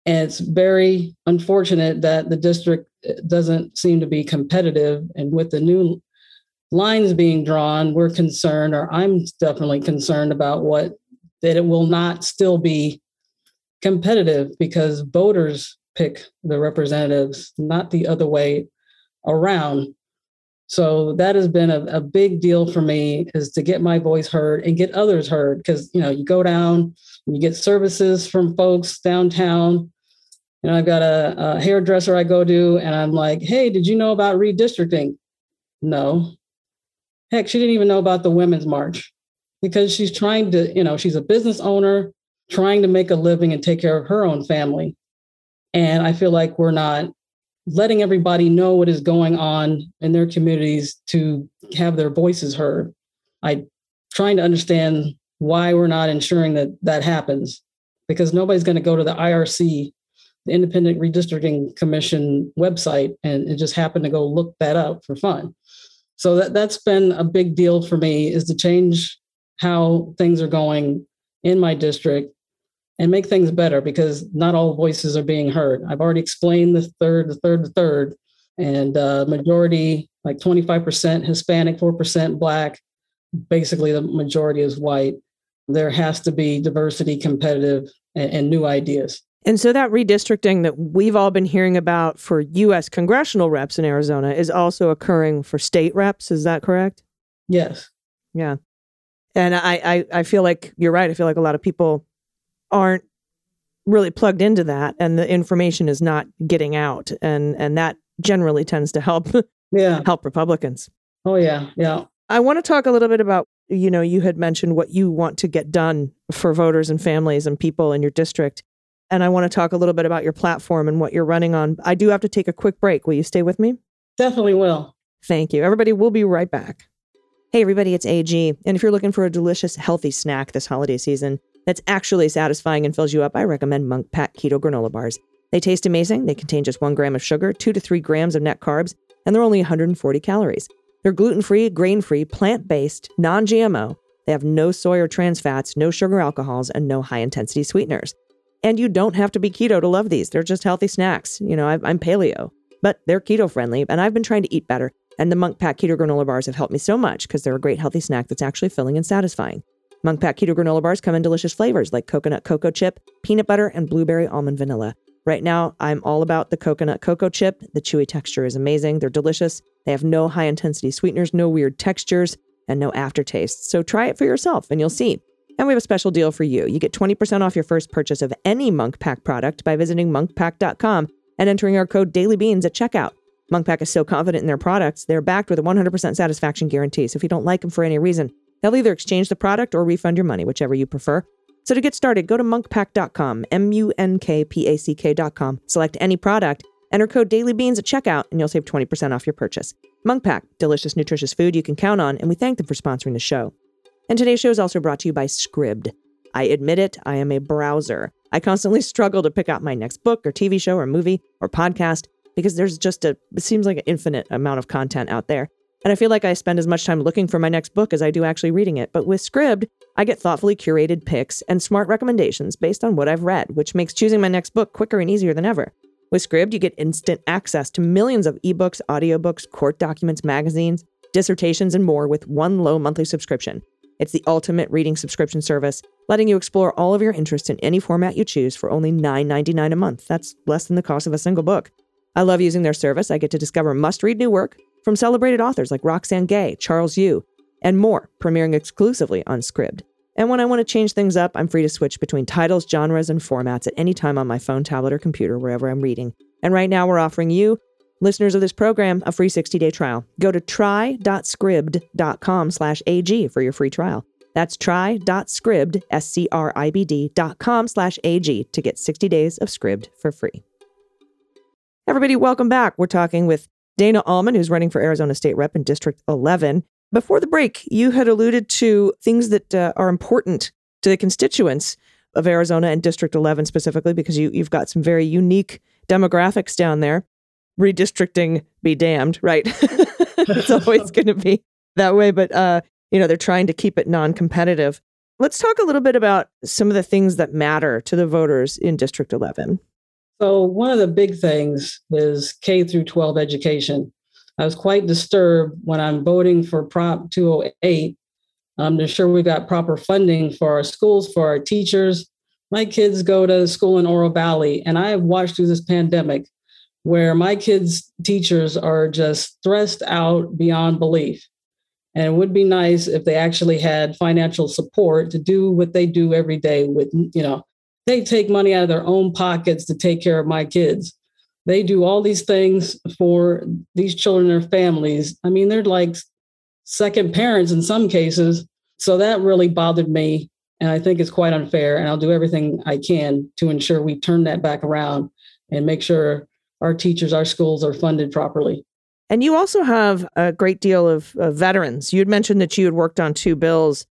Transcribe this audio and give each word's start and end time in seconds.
And 0.05 0.27
it's 0.27 0.39
very 0.39 1.15
unfortunate 1.25 2.01
that 2.01 2.29
the 2.29 2.37
district 2.37 2.89
uh, 3.07 3.13
doesn't 3.27 3.77
seem 3.77 3.99
to 3.99 4.07
be 4.07 4.23
competitive. 4.23 5.03
And 5.15 5.31
with 5.31 5.51
the 5.51 5.59
new 5.59 6.01
lines 6.71 7.13
being 7.13 7.43
drawn, 7.43 7.93
we're 7.93 8.09
concerned, 8.09 8.73
or 8.73 8.91
I'm 8.91 9.25
definitely 9.39 9.81
concerned 9.81 10.31
about 10.31 10.63
what 10.63 10.93
that 11.41 11.57
it 11.57 11.65
will 11.65 11.87
not 11.87 12.23
still 12.23 12.57
be 12.57 13.00
competitive 13.81 14.57
because 14.59 15.01
voters 15.01 15.77
pick 15.95 16.25
the 16.43 16.59
representatives, 16.59 17.53
not 17.57 17.91
the 17.91 18.07
other 18.07 18.27
way 18.27 18.67
around. 19.25 19.93
So 20.67 21.13
that 21.13 21.35
has 21.35 21.49
been 21.49 21.69
a, 21.69 21.81
a 21.85 22.01
big 22.01 22.39
deal 22.39 22.71
for 22.71 22.81
me 22.81 23.27
is 23.35 23.51
to 23.53 23.61
get 23.61 23.81
my 23.81 23.99
voice 23.99 24.27
heard 24.29 24.63
and 24.63 24.77
get 24.77 24.93
others 24.93 25.27
heard 25.27 25.57
because 25.57 25.89
you 25.93 25.99
know 25.99 26.09
you 26.09 26.23
go 26.23 26.43
down 26.43 26.95
and 27.27 27.35
you 27.35 27.41
get 27.41 27.57
services 27.57 28.25
from 28.25 28.55
folks 28.55 28.99
downtown. 28.99 29.91
You 30.63 30.69
know, 30.69 30.77
I've 30.77 30.85
got 30.85 31.01
a, 31.01 31.35
a 31.37 31.61
hairdresser 31.61 32.15
I 32.15 32.23
go 32.23 32.45
to, 32.45 32.77
and 32.77 32.95
I'm 32.95 33.11
like, 33.11 33.41
"Hey, 33.41 33.69
did 33.69 33.85
you 33.85 33.97
know 33.97 34.11
about 34.11 34.37
redistricting?" 34.37 35.17
No. 35.81 36.35
Heck, 37.31 37.47
she 37.47 37.59
didn't 37.59 37.73
even 37.73 37.87
know 37.87 37.99
about 37.99 38.23
the 38.23 38.31
women's 38.31 38.65
march 38.65 39.11
because 39.61 39.93
she's 39.93 40.11
trying 40.11 40.51
to, 40.51 40.71
you 40.75 40.83
know, 40.83 40.97
she's 40.97 41.15
a 41.15 41.21
business 41.21 41.59
owner 41.59 42.11
trying 42.51 42.81
to 42.81 42.87
make 42.87 43.09
a 43.09 43.15
living 43.15 43.53
and 43.53 43.63
take 43.63 43.79
care 43.79 43.97
of 43.97 44.07
her 44.07 44.25
own 44.25 44.43
family. 44.43 44.95
And 45.73 46.05
I 46.05 46.13
feel 46.13 46.31
like 46.31 46.59
we're 46.59 46.71
not 46.71 47.09
letting 47.65 48.01
everybody 48.01 48.49
know 48.49 48.75
what 48.75 48.89
is 48.89 48.99
going 49.01 49.37
on 49.37 49.91
in 50.01 50.11
their 50.11 50.27
communities 50.27 51.01
to 51.07 51.49
have 51.77 51.95
their 51.95 52.09
voices 52.09 52.55
heard. 52.55 52.93
I 53.41 53.65
trying 54.13 54.37
to 54.37 54.43
understand 54.43 55.15
why 55.39 55.73
we're 55.73 55.87
not 55.87 56.09
ensuring 56.09 56.53
that 56.55 56.67
that 56.81 57.03
happens 57.03 57.63
because 58.07 58.33
nobody's 58.33 58.63
going 58.63 58.75
to 58.75 58.81
go 58.81 58.95
to 58.95 59.03
the 59.03 59.15
IRC, 59.15 59.91
the 60.45 60.51
Independent 60.51 60.99
Redistricting 60.99 61.75
Commission 61.77 62.51
website 62.59 63.15
and, 63.23 63.47
and 63.47 63.57
just 63.57 63.73
happen 63.73 64.03
to 64.03 64.09
go 64.09 64.27
look 64.27 64.55
that 64.59 64.75
up 64.75 65.05
for 65.05 65.15
fun. 65.15 65.55
So 66.17 66.35
that 66.35 66.53
that's 66.53 66.77
been 66.77 67.13
a 67.13 67.23
big 67.23 67.55
deal 67.55 67.81
for 67.81 67.97
me 67.97 68.27
is 68.27 68.43
to 68.45 68.55
change 68.55 69.17
how 69.57 70.13
things 70.17 70.41
are 70.41 70.47
going 70.47 71.07
in 71.43 71.57
my 71.59 71.73
district 71.73 72.33
and 72.99 73.11
make 73.11 73.25
things 73.25 73.51
better 73.51 73.81
because 73.81 74.25
not 74.33 74.55
all 74.55 74.75
voices 74.75 75.17
are 75.17 75.23
being 75.23 75.51
heard. 75.51 75.83
I've 75.87 76.01
already 76.01 76.19
explained 76.19 76.75
the 76.75 76.83
third, 76.99 77.29
the 77.29 77.35
third, 77.35 77.65
the 77.65 77.69
third, 77.69 78.15
and 78.57 78.95
uh, 78.95 79.25
majority 79.27 80.09
like 80.23 80.37
25% 80.37 81.25
Hispanic, 81.25 81.77
4% 81.77 82.39
Black. 82.39 82.79
Basically, 83.49 83.91
the 83.91 84.01
majority 84.01 84.61
is 84.61 84.79
white. 84.79 85.15
There 85.67 85.89
has 85.89 86.19
to 86.21 86.31
be 86.31 86.59
diversity, 86.59 87.17
competitive, 87.17 87.89
and, 88.15 88.31
and 88.31 88.49
new 88.49 88.65
ideas. 88.65 89.21
And 89.45 89.59
so 89.59 89.73
that 89.73 89.89
redistricting 89.89 90.63
that 90.63 90.77
we've 90.77 91.15
all 91.15 91.31
been 91.31 91.45
hearing 91.45 91.75
about 91.75 92.19
for 92.19 92.41
U.S. 92.41 92.89
congressional 92.89 93.49
reps 93.49 93.79
in 93.79 93.85
Arizona 93.85 94.31
is 94.31 94.51
also 94.51 94.89
occurring 94.89 95.43
for 95.43 95.57
state 95.57 95.95
reps. 95.95 96.29
Is 96.29 96.43
that 96.43 96.61
correct? 96.61 97.01
Yes. 97.47 97.89
Yeah. 98.33 98.57
And 99.33 99.55
I, 99.55 99.81
I, 99.83 100.05
I 100.13 100.23
feel 100.23 100.43
like 100.43 100.73
you're 100.77 100.91
right. 100.91 101.09
I 101.09 101.13
feel 101.13 101.25
like 101.25 101.37
a 101.37 101.41
lot 101.41 101.55
of 101.55 101.61
people 101.61 102.05
aren't 102.71 103.03
really 103.85 104.11
plugged 104.11 104.41
into 104.41 104.63
that 104.63 104.95
and 104.99 105.17
the 105.17 105.27
information 105.27 105.89
is 105.89 106.01
not 106.01 106.27
getting 106.45 106.75
out 106.75 107.11
and 107.21 107.55
and 107.57 107.77
that 107.77 107.97
generally 108.21 108.63
tends 108.63 108.91
to 108.91 109.01
help 109.01 109.27
yeah. 109.71 110.01
help 110.05 110.23
republicans. 110.23 110.89
Oh 111.25 111.35
yeah 111.35 111.69
yeah. 111.75 112.05
I 112.29 112.39
want 112.39 112.57
to 112.57 112.61
talk 112.61 112.85
a 112.85 112.91
little 112.91 113.09
bit 113.09 113.19
about 113.19 113.47
you 113.67 113.89
know 113.89 114.01
you 114.01 114.21
had 114.21 114.37
mentioned 114.37 114.75
what 114.75 114.91
you 114.91 115.09
want 115.09 115.37
to 115.39 115.47
get 115.47 115.71
done 115.71 116.11
for 116.31 116.53
voters 116.53 116.89
and 116.89 117.01
families 117.01 117.47
and 117.47 117.59
people 117.59 117.91
in 117.91 118.01
your 118.01 118.11
district 118.11 118.63
and 119.09 119.23
i 119.23 119.29
want 119.29 119.43
to 119.43 119.53
talk 119.53 119.73
a 119.73 119.77
little 119.77 119.93
bit 119.93 120.05
about 120.05 120.23
your 120.23 120.33
platform 120.33 120.87
and 120.87 120.99
what 120.99 121.13
you're 121.13 121.25
running 121.25 121.55
on. 121.55 121.77
I 121.83 121.95
do 121.95 122.09
have 122.09 122.21
to 122.21 122.29
take 122.29 122.47
a 122.47 122.53
quick 122.53 122.79
break. 122.79 123.07
Will 123.07 123.15
you 123.15 123.23
stay 123.23 123.41
with 123.41 123.59
me? 123.59 123.75
Definitely 124.17 124.53
will. 124.53 124.95
Thank 125.25 125.53
you. 125.53 125.63
Everybody 125.63 125.91
we'll 125.91 126.11
be 126.11 126.23
right 126.23 126.49
back. 126.49 126.85
Hey 127.51 127.61
everybody 127.61 127.93
it's 127.95 128.05
ag 128.05 128.57
and 128.65 128.77
if 128.77 128.83
you're 128.83 128.91
looking 128.91 129.11
for 129.11 129.25
a 129.25 129.29
delicious 129.29 129.75
healthy 129.75 130.11
snack 130.11 130.51
this 130.51 130.67
holiday 130.67 130.97
season 130.97 131.39
that's 131.65 131.81
actually 131.87 132.29
satisfying 132.29 132.85
and 132.85 132.95
fills 132.95 133.13
you 133.13 133.23
up, 133.23 133.35
I 133.35 133.43
recommend 133.43 133.89
Munk 133.89 134.11
Pack 134.11 134.35
Keto 134.35 134.59
Granola 134.59 134.91
Bars. 134.91 135.19
They 135.51 135.59
taste 135.59 135.85
amazing. 135.85 136.25
They 136.25 136.35
contain 136.35 136.63
just 136.63 136.81
one 136.81 136.95
gram 136.95 137.15
of 137.15 137.23
sugar, 137.23 137.53
two 137.53 137.73
to 137.73 137.79
three 137.79 137.99
grams 137.99 138.35
of 138.35 138.41
net 138.41 138.61
carbs, 138.61 138.95
and 139.25 139.35
they're 139.35 139.43
only 139.43 139.59
140 139.59 140.19
calories. 140.19 140.67
They're 141.03 141.11
gluten 141.11 141.41
free, 141.41 141.69
grain 141.69 142.01
free, 142.01 142.25
plant 142.25 142.67
based, 142.67 143.09
non 143.17 143.45
GMO. 143.45 143.95
They 144.25 144.31
have 144.31 144.43
no 144.43 144.71
soy 144.71 144.99
or 144.99 145.07
trans 145.07 145.39
fats, 145.39 145.75
no 145.75 145.91
sugar 145.91 146.19
alcohols, 146.19 146.69
and 146.69 146.87
no 146.87 147.01
high 147.01 147.19
intensity 147.19 147.63
sweeteners. 147.63 148.13
And 148.63 148.79
you 148.79 148.87
don't 148.87 149.15
have 149.15 149.31
to 149.31 149.39
be 149.39 149.49
keto 149.49 149.81
to 149.81 149.87
love 149.87 150.09
these. 150.09 150.29
They're 150.29 150.43
just 150.43 150.63
healthy 150.63 150.87
snacks. 150.87 151.41
You 151.41 151.55
know, 151.55 151.67
I, 151.67 151.79
I'm 151.83 151.97
paleo, 151.97 152.51
but 152.81 152.99
they're 153.07 153.19
keto 153.19 153.51
friendly, 153.51 153.85
and 153.89 153.99
I've 153.99 154.13
been 154.13 154.23
trying 154.23 154.43
to 154.43 154.53
eat 154.53 154.67
better. 154.67 154.91
And 155.19 155.31
the 155.31 155.35
Munk 155.35 155.59
Pack 155.59 155.77
Keto 155.77 155.97
Granola 155.97 156.25
Bars 156.25 156.45
have 156.45 156.55
helped 156.55 156.71
me 156.71 156.79
so 156.79 156.97
much 156.97 157.27
because 157.27 157.43
they're 157.43 157.55
a 157.55 157.59
great 157.59 157.79
healthy 157.79 157.99
snack 157.99 158.27
that's 158.27 158.41
actually 158.41 158.69
filling 158.69 158.95
and 158.95 159.05
satisfying. 159.05 159.63
Munk 160.03 160.19
Pack 160.19 160.37
Keto 160.37 160.55
Granola 160.55 160.81
Bars 160.81 160.99
come 160.99 161.13
in 161.13 161.21
delicious 161.21 161.53
flavors 161.53 161.93
like 161.93 162.07
coconut 162.07 162.43
cocoa 162.43 162.71
chip, 162.71 162.99
peanut 163.23 163.45
butter, 163.45 163.67
and 163.67 163.89
blueberry 163.89 164.27
almond 164.27 164.57
vanilla. 164.57 164.95
Right 165.25 165.43
now, 165.43 165.75
I'm 165.79 166.01
all 166.03 166.23
about 166.23 166.49
the 166.49 166.57
coconut 166.57 167.01
cocoa 167.01 167.29
chip. 167.29 167.61
The 167.73 167.81
chewy 167.81 168.07
texture 168.07 168.43
is 168.43 168.55
amazing. 168.55 168.99
They're 168.99 169.11
delicious. 169.11 169.61
They 169.85 169.91
have 169.91 170.03
no 170.03 170.27
high 170.27 170.45
intensity 170.45 170.89
sweeteners, 170.89 171.33
no 171.33 171.47
weird 171.47 171.77
textures, 171.77 172.37
and 172.67 172.79
no 172.79 172.91
aftertaste. 172.93 173.69
So 173.69 173.83
try 173.83 174.07
it 174.07 174.17
for 174.17 174.25
yourself 174.25 174.71
and 174.71 174.79
you'll 174.79 174.89
see. 174.89 175.21
And 175.59 175.67
we 175.67 175.73
have 175.73 175.77
a 175.77 175.81
special 175.81 176.09
deal 176.09 176.31
for 176.31 176.43
you. 176.43 176.65
You 176.65 176.79
get 176.79 176.93
20% 176.93 177.41
off 177.41 177.55
your 177.55 177.63
first 177.63 177.91
purchase 177.91 178.23
of 178.23 178.33
any 178.43 178.71
Munk 178.71 178.99
Pack 178.99 179.23
product 179.23 179.63
by 179.63 179.75
visiting 179.75 180.09
munkpack.com 180.09 181.07
and 181.37 181.49
entering 181.49 181.77
our 181.77 181.85
code 181.85 182.11
DailyBeans 182.11 182.65
at 182.65 182.73
checkout. 182.73 183.11
Munk 183.51 183.67
Pack 183.67 183.81
is 183.81 183.89
so 183.89 184.03
confident 184.03 184.41
in 184.41 184.47
their 184.47 184.57
products, 184.57 185.05
they're 185.05 185.21
backed 185.21 185.49
with 185.49 185.59
a 185.59 185.63
100% 185.63 186.15
satisfaction 186.15 186.69
guarantee. 186.69 187.07
So 187.07 187.17
if 187.17 187.23
you 187.23 187.29
don't 187.29 187.43
like 187.43 187.61
them 187.61 187.69
for 187.69 187.83
any 187.83 187.99
reason, 187.99 188.31
they'll 188.61 188.75
either 188.75 188.91
exchange 188.91 189.29
the 189.29 189.35
product 189.35 189.75
or 189.75 189.83
refund 189.83 190.17
your 190.17 190.25
money, 190.25 190.45
whichever 190.45 190.73
you 190.73 190.85
prefer. 190.85 191.23
So 191.63 191.75
to 191.75 191.81
get 191.81 191.93
started, 191.93 192.27
go 192.27 192.37
to 192.37 192.43
munkpack.com, 192.43 193.45
M 193.51 193.71
U 193.71 193.93
N 193.97 194.19
K 194.19 194.43
P 194.43 194.67
A 194.67 194.77
C 194.77 194.95
K.com, 194.95 195.59
select 195.67 195.97
any 195.99 196.17
product, 196.17 196.63
enter 196.91 197.07
code 197.07 197.29
DailyBeans 197.29 197.77
at 197.77 197.85
checkout, 197.85 198.23
and 198.31 198.39
you'll 198.39 198.49
save 198.49 198.65
20% 198.65 199.13
off 199.13 199.25
your 199.25 199.33
purchase. 199.33 199.73
Munk 200.03 200.23
Pack, 200.23 200.43
delicious, 200.57 200.97
nutritious 200.97 201.33
food 201.33 201.55
you 201.55 201.61
can 201.61 201.75
count 201.75 202.01
on, 202.01 202.17
and 202.17 202.29
we 202.29 202.35
thank 202.35 202.57
them 202.57 202.65
for 202.65 202.73
sponsoring 202.73 203.13
the 203.13 203.19
show. 203.19 203.53
And 204.09 204.17
today's 204.17 204.39
show 204.39 204.49
is 204.49 204.59
also 204.59 204.79
brought 204.79 204.99
to 204.99 205.07
you 205.07 205.13
by 205.13 205.25
Scribd. 205.25 205.91
I 206.33 206.43
admit 206.43 206.79
it, 206.79 206.97
I 207.05 207.15
am 207.15 207.31
a 207.31 207.39
browser. 207.39 208.11
I 208.31 208.39
constantly 208.39 208.81
struggle 208.81 209.21
to 209.21 209.31
pick 209.31 209.49
out 209.49 209.61
my 209.61 209.75
next 209.75 210.03
book 210.03 210.25
or 210.25 210.31
TV 210.31 210.61
show 210.61 210.77
or 210.77 210.85
movie 210.85 211.21
or 211.39 211.49
podcast 211.49 212.07
because 212.35 212.55
there's 212.55 212.77
just 212.77 213.05
a, 213.05 213.17
it 213.35 213.43
seems 213.43 213.65
like 213.65 213.77
an 213.77 213.83
infinite 213.85 214.27
amount 214.31 214.57
of 214.59 214.67
content 214.67 215.09
out 215.09 215.27
there. 215.27 215.49
And 215.83 215.91
I 215.91 215.95
feel 215.95 216.09
like 216.09 216.25
I 216.25 216.33
spend 216.33 216.59
as 216.59 216.67
much 216.67 216.85
time 216.85 217.01
looking 217.01 217.27
for 217.27 217.39
my 217.39 217.49
next 217.49 217.73
book 217.73 217.91
as 217.91 218.01
I 218.01 218.11
do 218.11 218.23
actually 218.23 218.51
reading 218.51 218.77
it. 218.77 218.93
But 218.93 219.07
with 219.07 219.21
Scribd, 219.21 219.67
I 219.97 220.03
get 220.05 220.19
thoughtfully 220.19 220.55
curated 220.55 221.05
picks 221.05 221.41
and 221.43 221.61
smart 221.61 221.87
recommendations 221.87 222.55
based 222.55 222.83
on 222.83 222.95
what 222.95 223.07
I've 223.07 223.23
read, 223.23 223.55
which 223.55 223.73
makes 223.73 223.93
choosing 223.93 224.21
my 224.21 224.27
next 224.27 224.51
book 224.51 224.73
quicker 224.73 224.99
and 224.99 225.09
easier 225.09 225.33
than 225.33 225.45
ever. 225.45 225.73
With 226.11 226.27
Scribd, 226.27 226.53
you 226.53 226.59
get 226.59 226.75
instant 226.77 227.21
access 227.25 227.69
to 227.71 227.81
millions 227.81 228.27
of 228.27 228.37
ebooks, 228.45 228.79
audiobooks, 228.89 229.49
court 229.49 229.79
documents, 229.79 230.23
magazines, 230.23 230.83
dissertations, 231.13 231.73
and 231.73 231.83
more 231.83 232.07
with 232.07 232.27
one 232.27 232.59
low 232.59 232.77
monthly 232.77 233.05
subscription. 233.05 233.63
It's 233.99 234.11
the 234.11 234.23
ultimate 234.27 234.69
reading 234.69 234.95
subscription 234.95 235.41
service, 235.41 235.81
letting 236.09 236.27
you 236.27 236.35
explore 236.35 236.77
all 236.79 236.93
of 236.93 237.01
your 237.01 237.13
interests 237.13 237.49
in 237.49 237.59
any 237.59 237.79
format 237.79 238.17
you 238.17 238.25
choose 238.25 238.55
for 238.55 238.69
only 238.69 238.91
$9.99 238.91 239.73
a 239.73 239.75
month. 239.75 240.07
That's 240.07 240.35
less 240.47 240.65
than 240.65 240.75
the 240.75 240.81
cost 240.81 241.07
of 241.07 241.13
a 241.13 241.17
single 241.17 241.43
book. 241.43 241.71
I 242.15 242.23
love 242.23 242.41
using 242.41 242.63
their 242.63 242.73
service. 242.73 243.09
I 243.09 243.17
get 243.17 243.31
to 243.31 243.37
discover 243.37 243.73
must 243.73 244.03
read 244.03 244.17
new 244.17 244.29
work 244.29 244.57
from 244.83 244.95
celebrated 244.95 245.41
authors 245.41 245.71
like 245.71 245.83
Roxane 245.83 246.25
Gay, 246.25 246.55
Charles 246.59 246.97
Yu, 246.97 247.23
and 247.61 247.77
more, 247.77 248.09
premiering 248.19 248.53
exclusively 248.53 249.25
on 249.27 249.39
Scribd. 249.39 249.81
And 250.15 250.29
when 250.29 250.39
I 250.39 250.45
want 250.45 250.59
to 250.59 250.65
change 250.65 250.93
things 250.93 251.15
up, 251.15 251.31
I'm 251.35 251.47
free 251.47 251.61
to 251.61 251.69
switch 251.69 251.99
between 251.99 252.25
titles, 252.25 252.65
genres, 252.69 253.09
and 253.09 253.21
formats 253.21 253.67
at 253.67 253.73
any 253.77 253.93
time 253.93 254.17
on 254.17 254.27
my 254.27 254.39
phone, 254.39 254.63
tablet, 254.63 254.93
or 254.93 254.99
computer, 254.99 255.39
wherever 255.39 255.69
I'm 255.69 255.81
reading. 255.81 256.13
And 256.43 256.53
right 256.53 256.69
now, 256.69 256.87
we're 256.87 256.99
offering 256.99 257.29
you, 257.29 257.59
listeners 258.01 258.35
of 258.35 258.41
this 258.41 258.51
program, 258.51 259.03
a 259.05 259.11
free 259.11 259.29
60-day 259.29 259.71
trial. 259.71 260.05
Go 260.19 260.31
to 260.31 260.41
try.scribd.com 260.41 262.51
slash 262.51 262.81
AG 262.87 263.27
for 263.29 263.41
your 263.41 263.53
free 263.53 263.69
trial. 263.69 264.05
That's 264.33 264.57
try.scribd, 264.57 265.83
S-C-R-I-B-D 265.91 267.11
dot 267.13 267.39
com 267.39 267.67
slash 267.67 267.99
AG 268.03 268.43
to 268.43 268.61
get 268.61 268.79
60 268.79 269.09
days 269.09 269.37
of 269.37 269.49
Scribd 269.49 269.87
for 270.01 270.11
free. 270.11 270.43
Everybody, 271.87 272.15
welcome 272.15 272.47
back. 272.47 272.73
We're 272.77 272.87
talking 272.87 273.27
with 273.27 273.47
Dana 273.77 274.03
Allmond, 274.05 274.35
who's 274.35 274.49
running 274.49 274.69
for 274.69 274.81
Arizona 274.81 275.15
State 275.15 275.35
Rep 275.35 275.55
in 275.55 275.63
District 275.63 276.01
11. 276.07 276.63
Before 276.91 277.19
the 277.19 277.27
break, 277.27 277.67
you 277.71 277.91
had 277.91 278.07
alluded 278.07 278.49
to 278.49 278.93
things 279.01 279.29
that 279.29 279.55
uh, 279.55 279.73
are 279.77 279.89
important 279.89 280.51
to 280.81 280.89
the 280.89 280.97
constituents 280.97 281.77
of 282.13 282.27
Arizona 282.27 282.67
and 282.67 282.83
District 282.83 283.15
11 283.15 283.45
specifically, 283.45 283.93
because 283.93 284.17
you, 284.17 284.29
you've 284.33 284.49
got 284.49 284.69
some 284.69 284.83
very 284.83 285.05
unique 285.05 285.61
demographics 285.87 286.55
down 286.55 286.81
there. 286.81 287.05
Redistricting 287.59 288.43
be 288.63 288.75
damned, 288.75 289.19
right? 289.21 289.43
it's 290.27 290.49
always 290.67 290.91
going 290.91 291.07
to 291.07 291.13
be 291.13 291.43
that 291.75 291.95
way, 291.95 292.11
but 292.11 292.33
uh, 292.33 292.61
you 292.91 292.99
know 292.99 293.07
they're 293.07 293.17
trying 293.17 293.47
to 293.47 293.53
keep 293.53 293.77
it 293.77 293.87
non-competitive. 293.87 294.81
Let's 295.19 295.37
talk 295.37 295.59
a 295.59 295.63
little 295.63 295.81
bit 295.81 295.95
about 295.95 296.29
some 296.43 296.69
of 296.69 296.73
the 296.73 296.83
things 296.83 297.17
that 297.17 297.33
matter 297.33 297.79
to 297.81 297.95
the 297.95 298.07
voters 298.07 298.57
in 298.57 298.75
District 298.75 299.13
11. 299.13 299.59
So, 300.21 300.43
one 300.43 300.69
of 300.69 300.77
the 300.77 300.87
big 300.87 301.17
things 301.17 301.81
is 301.89 302.33
K 302.43 302.63
through 302.63 302.83
12 302.83 303.17
education. 303.17 303.91
I 304.37 304.45
was 304.45 304.53
quite 304.53 304.85
disturbed 304.85 305.59
when 305.63 305.79
I'm 305.79 306.03
voting 306.03 306.43
for 306.43 306.61
Prop 306.63 307.09
208 307.09 307.97
um, 308.59 308.77
to 308.77 308.83
ensure 308.83 309.07
we 309.07 309.23
got 309.23 309.47
proper 309.47 309.77
funding 309.77 310.31
for 310.31 310.51
our 310.51 310.63
schools, 310.63 311.11
for 311.11 311.25
our 311.25 311.39
teachers. 311.39 312.07
My 312.51 312.65
kids 312.65 313.01
go 313.01 313.25
to 313.25 313.47
school 313.47 313.79
in 313.79 313.87
Oro 313.87 314.09
Valley, 314.09 314.61
and 314.63 314.77
I 314.77 314.89
have 314.89 315.01
watched 315.01 315.37
through 315.37 315.47
this 315.47 315.63
pandemic 315.63 316.27
where 316.83 317.15
my 317.15 317.35
kids' 317.35 317.91
teachers 318.03 318.55
are 318.55 318.87
just 318.87 319.39
stressed 319.39 319.81
out 319.87 320.37
beyond 320.37 320.77
belief. 320.77 321.27
And 321.95 322.05
it 322.05 322.13
would 322.13 322.31
be 322.31 322.43
nice 322.43 322.87
if 322.87 323.05
they 323.05 323.15
actually 323.15 323.57
had 323.57 323.97
financial 323.97 324.47
support 324.47 325.09
to 325.11 325.17
do 325.17 325.49
what 325.49 325.73
they 325.73 325.87
do 325.87 326.13
every 326.13 326.37
day 326.37 326.67
with, 326.67 326.89
you 326.93 327.23
know, 327.23 327.43
they 327.85 328.03
take 328.03 328.29
money 328.29 328.53
out 328.53 328.63
of 328.63 328.69
their 328.69 328.85
own 328.85 329.13
pockets 329.13 329.65
to 329.65 329.75
take 329.75 330.01
care 330.01 330.19
of 330.19 330.27
my 330.27 330.45
kids. 330.45 330.95
They 331.45 331.63
do 331.63 331.83
all 331.83 332.01
these 332.01 332.21
things 332.21 332.79
for 332.97 333.43
these 333.73 333.95
children 333.95 334.29
and 334.29 334.41
their 334.41 334.49
families. 334.49 335.17
I 335.23 335.29
mean, 335.29 335.49
they're 335.49 335.63
like 335.63 335.95
second 336.63 337.13
parents 337.13 337.51
in 337.51 337.61
some 337.61 337.89
cases. 337.89 338.47
So 338.77 338.97
that 338.97 339.21
really 339.21 339.47
bothered 339.47 339.89
me. 339.89 340.29
And 340.59 340.69
I 340.69 340.77
think 340.77 340.99
it's 340.99 341.09
quite 341.09 341.33
unfair. 341.33 341.77
And 341.77 341.87
I'll 341.87 341.97
do 341.97 342.11
everything 342.11 342.61
I 342.65 342.77
can 342.77 343.29
to 343.37 343.49
ensure 343.49 343.81
we 343.81 343.99
turn 343.99 344.25
that 344.25 344.43
back 344.43 344.63
around 344.63 345.09
and 345.49 345.65
make 345.65 345.81
sure 345.81 346.27
our 346.61 346.75
teachers, 346.75 347.13
our 347.13 347.25
schools 347.25 347.63
are 347.63 347.73
funded 347.73 348.11
properly. 348.11 348.63
And 349.09 349.23
you 349.23 349.35
also 349.35 349.63
have 349.63 350.07
a 350.15 350.31
great 350.31 350.61
deal 350.61 350.87
of 350.87 351.15
uh, 351.17 351.31
veterans. 351.31 351.91
You 351.91 351.99
had 351.99 352.07
mentioned 352.07 352.39
that 352.41 352.57
you 352.57 352.65
had 352.65 352.75
worked 352.75 352.99
on 352.99 353.13
two 353.13 353.35
bills, 353.35 353.85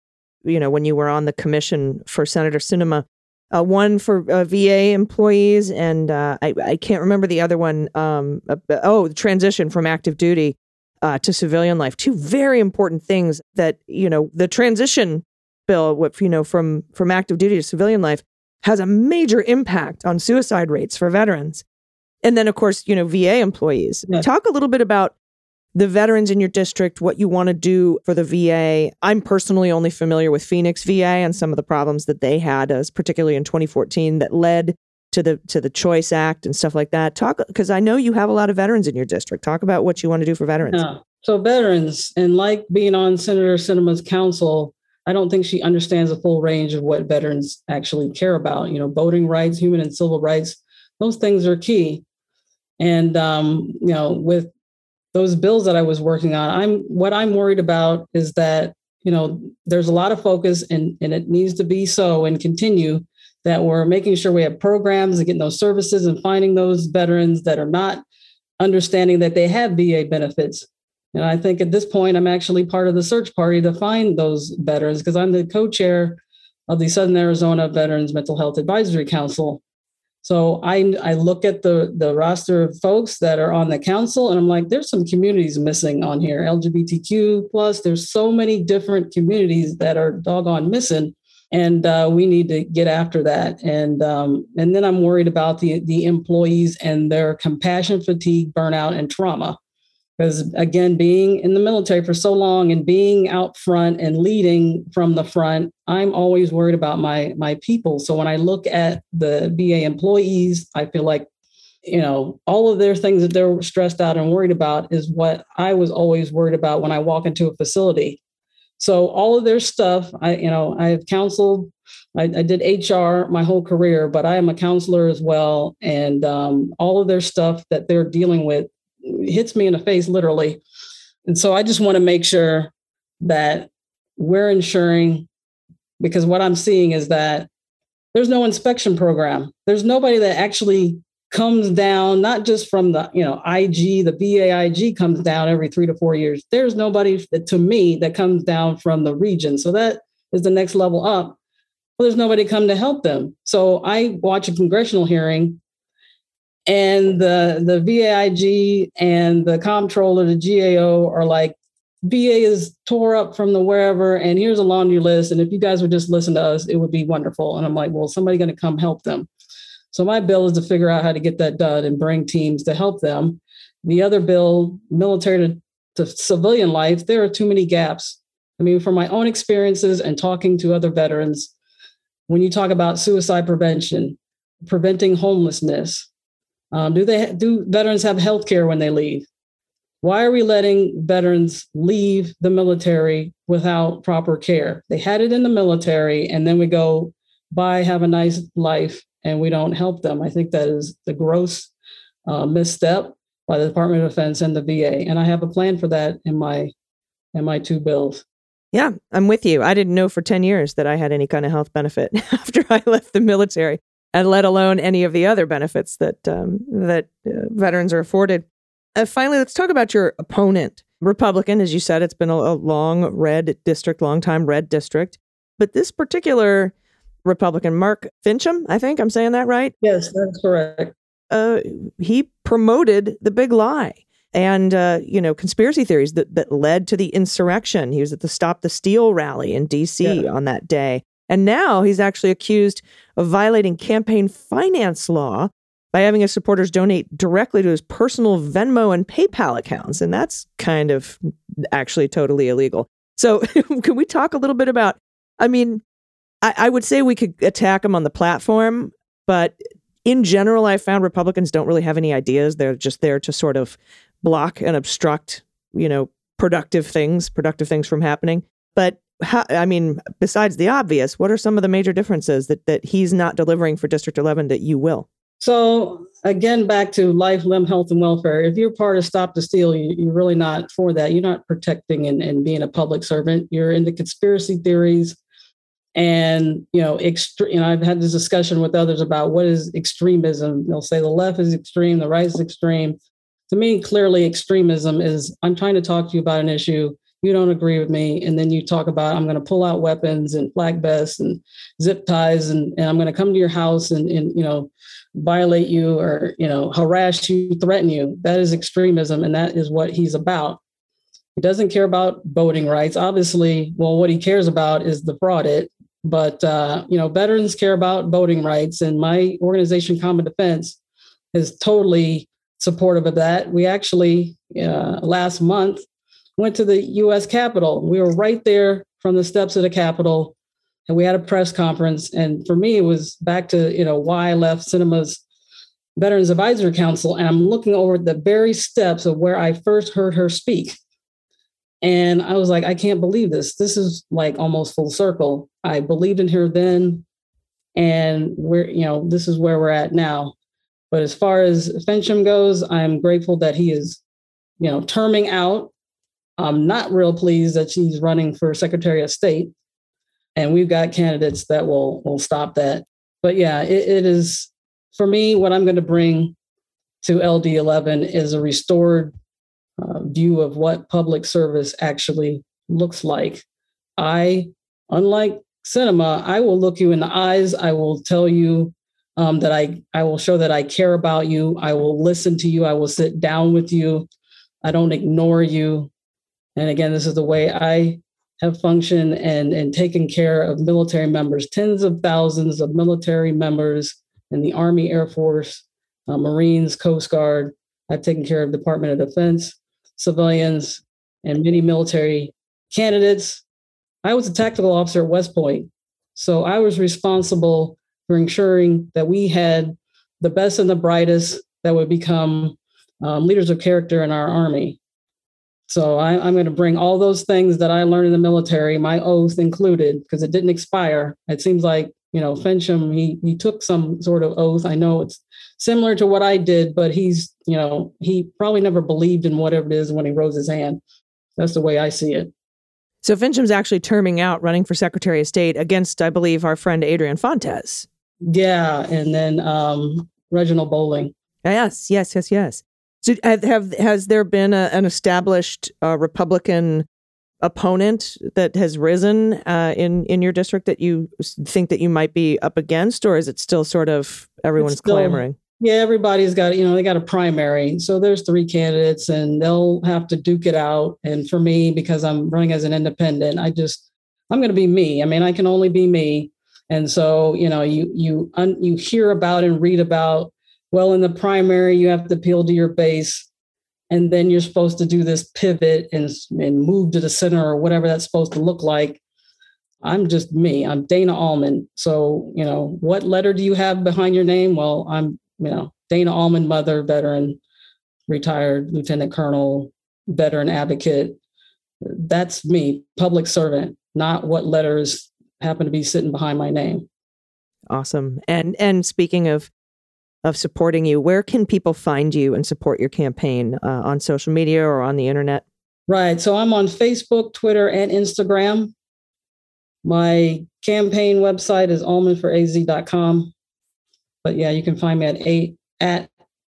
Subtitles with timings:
[0.43, 3.05] you know, when you were on the commission for Senator Sinema
[3.55, 7.89] uh, one for uh, VA employees, and uh, I, I, can't remember the other one.
[7.95, 10.55] Um, uh, oh, the transition from active duty
[11.01, 11.97] uh, to civilian life.
[11.97, 15.25] Two very important things that you know the transition
[15.67, 18.23] bill, what you know, from from active duty to civilian life,
[18.63, 21.63] has a major impact on suicide rates for veterans.
[22.21, 24.03] And then, of course, you know, VA employees.
[24.09, 24.21] Yeah.
[24.21, 25.15] Talk a little bit about
[25.75, 28.91] the veterans in your district, what you want to do for the VA.
[29.01, 32.71] I'm personally only familiar with Phoenix VA and some of the problems that they had,
[32.71, 34.75] as particularly in 2014, that led
[35.11, 37.15] to the to the Choice Act and stuff like that.
[37.15, 39.43] Talk because I know you have a lot of veterans in your district.
[39.43, 40.81] Talk about what you want to do for veterans.
[40.81, 40.99] Yeah.
[41.21, 44.73] So veterans, and like being on Senator Sinema's council,
[45.05, 48.69] I don't think she understands the full range of what veterans actually care about.
[48.69, 50.55] You know, voting rights, human and civil rights,
[50.99, 52.03] those things are key.
[52.79, 54.47] And um, you know, with
[55.13, 59.11] those bills that I was working on, I'm what I'm worried about is that you
[59.11, 63.03] know there's a lot of focus and and it needs to be so and continue
[63.45, 67.43] that we're making sure we have programs and getting those services and finding those veterans
[67.43, 68.03] that are not
[68.59, 70.67] understanding that they have VA benefits.
[71.13, 74.19] And I think at this point, I'm actually part of the search party to find
[74.19, 76.17] those veterans because I'm the co-chair
[76.67, 79.61] of the Southern Arizona Veterans Mental Health Advisory Council.
[80.21, 84.29] So I I look at the the roster of folks that are on the council,
[84.29, 86.41] and I'm like, there's some communities missing on here.
[86.41, 87.81] LGBTQ plus.
[87.81, 91.15] There's so many different communities that are doggone missing,
[91.51, 93.63] and uh, we need to get after that.
[93.63, 98.97] And um, and then I'm worried about the the employees and their compassion fatigue, burnout,
[98.97, 99.57] and trauma.
[100.19, 104.85] Because again, being in the military for so long and being out front and leading
[104.93, 107.99] from the front, I'm always worried about my my people.
[107.99, 111.25] So when I look at the VA employees, I feel like
[111.83, 115.45] you know all of their things that they're stressed out and worried about is what
[115.57, 118.21] I was always worried about when I walk into a facility
[118.79, 121.71] so all of their stuff, I you know I have counseled.
[122.17, 126.23] I, I did HR my whole career, but I am a counselor as well, and
[126.25, 128.67] um, all of their stuff that they're dealing with
[129.01, 130.61] hits me in the face literally.
[131.25, 132.71] And so I just want to make sure
[133.21, 133.69] that
[134.17, 135.27] we're ensuring
[136.01, 137.49] because what I'm seeing is that
[138.13, 139.51] there's no inspection program.
[139.65, 144.95] There's nobody that actually comes down not just from the you know IG, the VAIG
[144.97, 146.43] comes down every three to four years.
[146.51, 149.57] There's nobody that, to me that comes down from the region.
[149.57, 150.01] So that
[150.33, 151.37] is the next level up.
[151.97, 153.35] Well, there's nobody come to help them.
[153.43, 155.61] So I watch a congressional hearing,
[156.69, 161.55] and the the VAIG and the comptroller, the GAO, are like,
[162.03, 165.31] VA is tore up from the wherever, and here's a laundry list.
[165.31, 167.57] And if you guys would just listen to us, it would be wonderful.
[167.57, 169.27] And I'm like, well, somebody going to come help them.
[169.89, 172.61] So my bill is to figure out how to get that done and bring teams
[172.63, 173.41] to help them.
[173.83, 175.61] The other bill, military to,
[175.95, 178.21] to civilian life, there are too many gaps.
[178.59, 181.55] I mean, from my own experiences and talking to other veterans,
[182.27, 184.19] when you talk about suicide prevention,
[184.67, 186.09] preventing homelessness,
[186.71, 189.25] um, do they do veterans have health care when they leave?
[190.01, 194.83] Why are we letting veterans leave the military without proper care?
[194.89, 197.13] They had it in the military, and then we go,
[197.51, 200.21] bye, have a nice life, and we don't help them.
[200.21, 201.69] I think that is the gross
[202.27, 203.13] uh, misstep
[203.47, 204.99] by the Department of Defense and the VA.
[205.09, 206.71] And I have a plan for that in my
[207.33, 208.25] in my two bills.
[208.71, 209.63] Yeah, I'm with you.
[209.63, 212.63] I didn't know for 10 years that I had any kind of health benefit after
[212.69, 213.79] I left the military,
[214.13, 218.43] and let alone any of the other benefits that um, that uh, veterans are afforded.
[218.95, 221.61] Uh, finally, let's talk about your opponent, Republican.
[221.61, 225.19] As you said, it's been a, a long red district, long time red district.
[225.57, 226.73] But this particular
[227.25, 229.73] Republican Mark Finchem, I think I'm saying that right.
[229.81, 230.93] Yes, that's correct.
[231.29, 231.59] Uh,
[231.99, 233.93] he promoted the big lie
[234.33, 237.91] and uh, you know conspiracy theories that that led to the insurrection.
[237.91, 240.21] He was at the Stop the Steal rally in D.C.
[240.23, 240.31] Yeah.
[240.31, 242.81] on that day, and now he's actually accused
[243.15, 245.49] of violating campaign finance law
[245.93, 250.45] by having his supporters donate directly to his personal Venmo and PayPal accounts, and that's
[250.57, 251.17] kind of
[251.71, 252.87] actually totally illegal.
[253.17, 253.39] So,
[253.83, 254.97] can we talk a little bit about?
[255.39, 255.81] I mean,
[256.41, 258.91] I, I would say we could attack him on the platform,
[259.25, 259.55] but
[260.05, 262.55] in general, I found Republicans don't really have any ideas.
[262.55, 263.77] They're just there to sort of
[264.23, 268.43] block and obstruct, you know, productive things, productive things from happening.
[268.75, 272.65] But how, I mean, besides the obvious, what are some of the major differences that
[272.65, 275.09] that he's not delivering for District 11 that you will?
[275.39, 278.41] So again, back to life, limb, health, and welfare.
[278.41, 281.13] If you're part of Stop the Steal, you, are really not for that.
[281.13, 283.47] You're not protecting and, and being a public servant.
[283.51, 285.15] You're into conspiracy theories
[285.95, 289.73] and you know, extre- you know, I've had this discussion with others about what is
[289.73, 290.67] extremism.
[290.67, 292.97] They'll say the left is extreme, the right is extreme.
[293.49, 296.95] To me, clearly, extremism is I'm trying to talk to you about an issue.
[297.21, 299.81] You don't agree with me, and then you talk about I'm going to pull out
[299.81, 301.41] weapons and flak vests and
[301.81, 304.71] zip ties, and, and I'm going to come to your house and, and you know
[305.15, 308.17] violate you or you know harass you, threaten you.
[308.21, 310.59] That is extremism, and that is what he's about.
[311.35, 312.95] He doesn't care about voting rights.
[312.95, 315.71] Obviously, well, what he cares about is the fraud it
[316.03, 320.79] but uh, you know, veterans care about voting rights, and my organization, Common Defense,
[321.33, 322.27] is totally
[322.59, 323.51] supportive of that.
[323.51, 325.79] We actually uh, last month
[326.39, 327.25] went to the U.S.
[327.25, 327.87] Capitol.
[327.87, 330.35] We were right there from the steps of the Capitol,
[330.87, 332.13] and we had a press conference.
[332.13, 335.23] And for me, it was back to you know why I left Sinema's
[335.97, 340.15] Veterans Advisory Council, and I'm looking over the very steps of where I first heard
[340.15, 340.77] her speak.
[341.81, 343.55] And I was like, I can't believe this.
[343.55, 345.49] This is like almost full circle.
[345.63, 347.05] I believed in her then,
[347.75, 350.35] and we're, you know, this is where we're at now.
[350.89, 354.01] But as far as Finchem goes, I'm grateful that he is,
[354.59, 355.71] you know, terming out.
[356.39, 359.49] I'm not real pleased that she's running for Secretary of State.
[360.35, 362.85] And we've got candidates that will will stop that.
[363.21, 364.49] But yeah, it, it is
[364.99, 366.35] for me, what I'm going to bring
[367.03, 369.13] to LD11 is a restored
[369.81, 373.43] uh, view of what public service actually looks like.
[373.97, 374.49] I,
[374.89, 377.53] unlike Sinema, I will look you in the eyes.
[377.53, 378.73] I will tell you
[379.15, 381.57] um, that I, I will show that I care about you.
[381.61, 382.65] I will listen to you.
[382.65, 384.07] I will sit down with you.
[384.63, 385.91] I don't ignore you.
[386.59, 388.01] And again, this is the way I
[388.41, 393.95] have functioned and, and taken care of military members, tens of thousands of military members
[394.31, 395.63] in the Army, Air Force,
[396.09, 397.53] uh, Marines, Coast Guard.
[397.89, 399.57] I've taken care of Department of Defense,
[399.95, 400.83] civilians,
[401.23, 402.33] and many military
[402.75, 403.41] candidates.
[404.03, 405.71] I was a tactical officer at West Point,
[406.13, 409.77] so I was responsible for ensuring that we had
[410.19, 412.57] the best and the brightest that would become
[413.01, 414.81] um, leaders of character in our Army.
[415.69, 418.79] So I, am going to bring all those things that I learned in the military,
[418.79, 421.15] my oath included, because it didn't expire.
[421.27, 424.65] It seems like you know Finchem he he took some sort of oath.
[424.65, 425.23] I know it's
[425.59, 429.67] similar to what I did, but he's you know he probably never believed in whatever
[429.67, 430.81] it is when he rose his hand.
[431.37, 432.33] That's the way I see it.
[433.01, 436.83] So Finchem's actually terming out running for Secretary of State against, I believe, our friend
[436.83, 437.87] Adrian Fontes.
[438.19, 441.13] Yeah, and then um, Reginald Bolding.
[441.45, 442.63] Yes, yes, yes, yes.
[443.01, 446.85] So have, have has there been a, an established uh, Republican
[447.41, 451.09] opponent that has risen uh, in in your district that you
[451.45, 454.95] think that you might be up against, or is it still sort of everyone's still,
[454.95, 455.35] clamoring?
[455.61, 459.81] Yeah, everybody's got you know they got a primary, so there's three candidates, and they'll
[459.83, 460.99] have to duke it out.
[461.03, 463.89] And for me, because I'm running as an independent, I just
[464.29, 465.01] I'm going to be me.
[465.01, 466.31] I mean, I can only be me.
[466.69, 470.33] And so you know you you un, you hear about and read about
[470.71, 473.27] well, in the primary, you have to appeal to your base,
[473.89, 477.57] and then you're supposed to do this pivot and, and move to the center or
[477.57, 479.01] whatever that's supposed to look like.
[479.81, 480.65] I'm just me.
[480.65, 481.67] I'm Dana Allmond.
[481.75, 484.55] So, you know, what letter do you have behind your name?
[484.55, 487.39] Well, I'm, you know, Dana Allmond, mother, veteran,
[488.07, 489.71] retired lieutenant colonel,
[490.07, 491.17] veteran advocate.
[491.81, 495.09] That's me, public servant, not what letters
[495.39, 496.89] happen to be sitting behind my name.
[497.69, 498.19] Awesome.
[498.27, 499.49] And and speaking of
[500.23, 504.33] of supporting you, where can people find you and support your campaign uh, on social
[504.33, 505.45] media or on the internet?
[505.87, 506.19] Right.
[506.19, 508.73] So I'm on Facebook, Twitter, and Instagram.
[509.83, 513.33] My campaign website is allmond4az.com.
[514.23, 516.09] But yeah, you can find me at eight at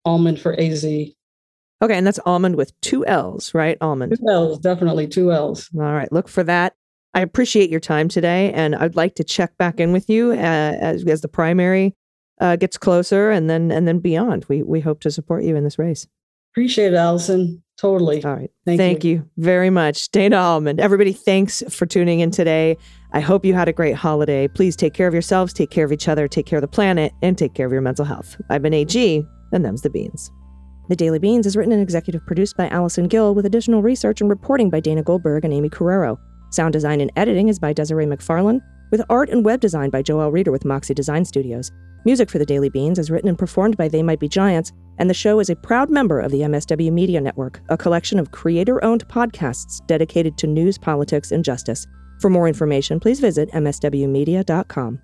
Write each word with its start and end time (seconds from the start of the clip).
almond 0.05 0.39
for 0.39 0.59
AZ. 0.59 0.83
Okay, 0.85 1.97
and 1.97 2.05
that's 2.05 2.19
almond 2.25 2.55
with 2.55 2.79
two 2.81 3.05
L's, 3.05 3.53
right? 3.53 3.77
Almond. 3.81 4.17
Two 4.17 4.29
L's, 4.29 4.59
definitely 4.59 5.07
two 5.07 5.31
L's. 5.31 5.69
All 5.75 5.81
right, 5.81 6.11
look 6.11 6.27
for 6.27 6.43
that. 6.43 6.75
I 7.13 7.21
appreciate 7.21 7.69
your 7.69 7.79
time 7.79 8.07
today, 8.07 8.51
and 8.53 8.75
I'd 8.75 8.95
like 8.95 9.15
to 9.15 9.23
check 9.23 9.57
back 9.57 9.79
in 9.79 9.91
with 9.91 10.09
you 10.09 10.31
uh, 10.31 10.35
as, 10.35 11.05
as 11.05 11.21
the 11.21 11.27
primary 11.27 11.95
uh, 12.39 12.55
gets 12.55 12.77
closer 12.77 13.31
and 13.31 13.49
then 13.49 13.71
and 13.71 13.87
then 13.87 13.99
beyond. 13.99 14.45
We 14.49 14.63
we 14.63 14.79
hope 14.79 14.99
to 15.01 15.11
support 15.11 15.43
you 15.43 15.55
in 15.55 15.63
this 15.63 15.79
race. 15.79 16.07
Appreciate 16.53 16.93
it, 16.93 16.97
Allison. 16.97 17.63
Totally. 17.77 18.23
All 18.23 18.35
right. 18.35 18.51
Thank, 18.65 18.79
Thank 18.79 19.03
you. 19.03 19.11
you. 19.11 19.29
very 19.37 19.71
much. 19.71 20.11
Dana 20.11 20.35
Allmond. 20.35 20.79
Everybody, 20.79 21.11
thanks 21.11 21.63
for 21.69 21.87
tuning 21.87 22.19
in 22.19 22.29
today. 22.29 22.77
I 23.11 23.19
hope 23.19 23.43
you 23.43 23.55
had 23.55 23.67
a 23.67 23.73
great 23.73 23.95
holiday. 23.95 24.47
Please 24.47 24.75
take 24.75 24.93
care 24.93 25.07
of 25.07 25.13
yourselves, 25.13 25.51
take 25.53 25.71
care 25.71 25.83
of 25.83 25.91
each 25.91 26.07
other, 26.07 26.27
take 26.27 26.45
care 26.45 26.57
of 26.57 26.61
the 26.61 26.67
planet, 26.67 27.11
and 27.23 27.35
take 27.35 27.55
care 27.55 27.65
of 27.65 27.71
your 27.71 27.81
mental 27.81 28.05
health. 28.05 28.39
I've 28.51 28.61
been 28.61 28.73
AG, 28.73 29.25
and 29.51 29.65
them's 29.65 29.81
the 29.81 29.89
beans. 29.89 30.29
The 30.89 30.95
Daily 30.95 31.17
Beans 31.17 31.47
is 31.47 31.57
written 31.57 31.71
and 31.71 31.81
executive 31.81 32.25
produced 32.27 32.57
by 32.57 32.67
Allison 32.67 33.07
Gill 33.07 33.33
with 33.33 33.45
additional 33.45 33.81
research 33.81 34.21
and 34.21 34.29
reporting 34.29 34.69
by 34.69 34.79
Dana 34.79 35.01
Goldberg 35.01 35.45
and 35.45 35.53
Aimee 35.53 35.69
Carrero. 35.69 36.17
Sound 36.51 36.73
design 36.73 37.01
and 37.01 37.11
editing 37.15 37.49
is 37.49 37.57
by 37.57 37.73
Desiree 37.73 38.05
McFarlane, 38.05 38.61
with 38.91 39.01
art 39.09 39.29
and 39.29 39.43
web 39.43 39.59
design 39.59 39.89
by 39.89 40.03
Joel 40.03 40.31
Reeder 40.31 40.51
with 40.51 40.65
Moxie 40.65 40.93
Design 40.93 41.25
Studios. 41.25 41.71
Music 42.05 42.29
for 42.29 42.37
the 42.37 42.45
Daily 42.45 42.69
Beans 42.69 42.99
is 42.99 43.09
written 43.09 43.29
and 43.29 43.37
performed 43.37 43.77
by 43.77 43.87
They 43.87 44.03
Might 44.03 44.19
Be 44.19 44.27
Giants, 44.27 44.73
and 44.97 45.09
the 45.09 45.13
show 45.13 45.39
is 45.39 45.49
a 45.49 45.55
proud 45.55 45.89
member 45.89 46.19
of 46.19 46.31
the 46.31 46.41
MSW 46.41 46.91
Media 46.91 47.21
Network, 47.21 47.61
a 47.69 47.77
collection 47.77 48.19
of 48.19 48.31
creator 48.31 48.83
owned 48.83 49.07
podcasts 49.07 49.85
dedicated 49.87 50.37
to 50.39 50.47
news, 50.47 50.77
politics, 50.77 51.31
and 51.31 51.45
justice. 51.45 51.87
For 52.19 52.29
more 52.29 52.47
information, 52.47 52.99
please 52.99 53.21
visit 53.21 53.49
MSWmedia.com. 53.51 54.99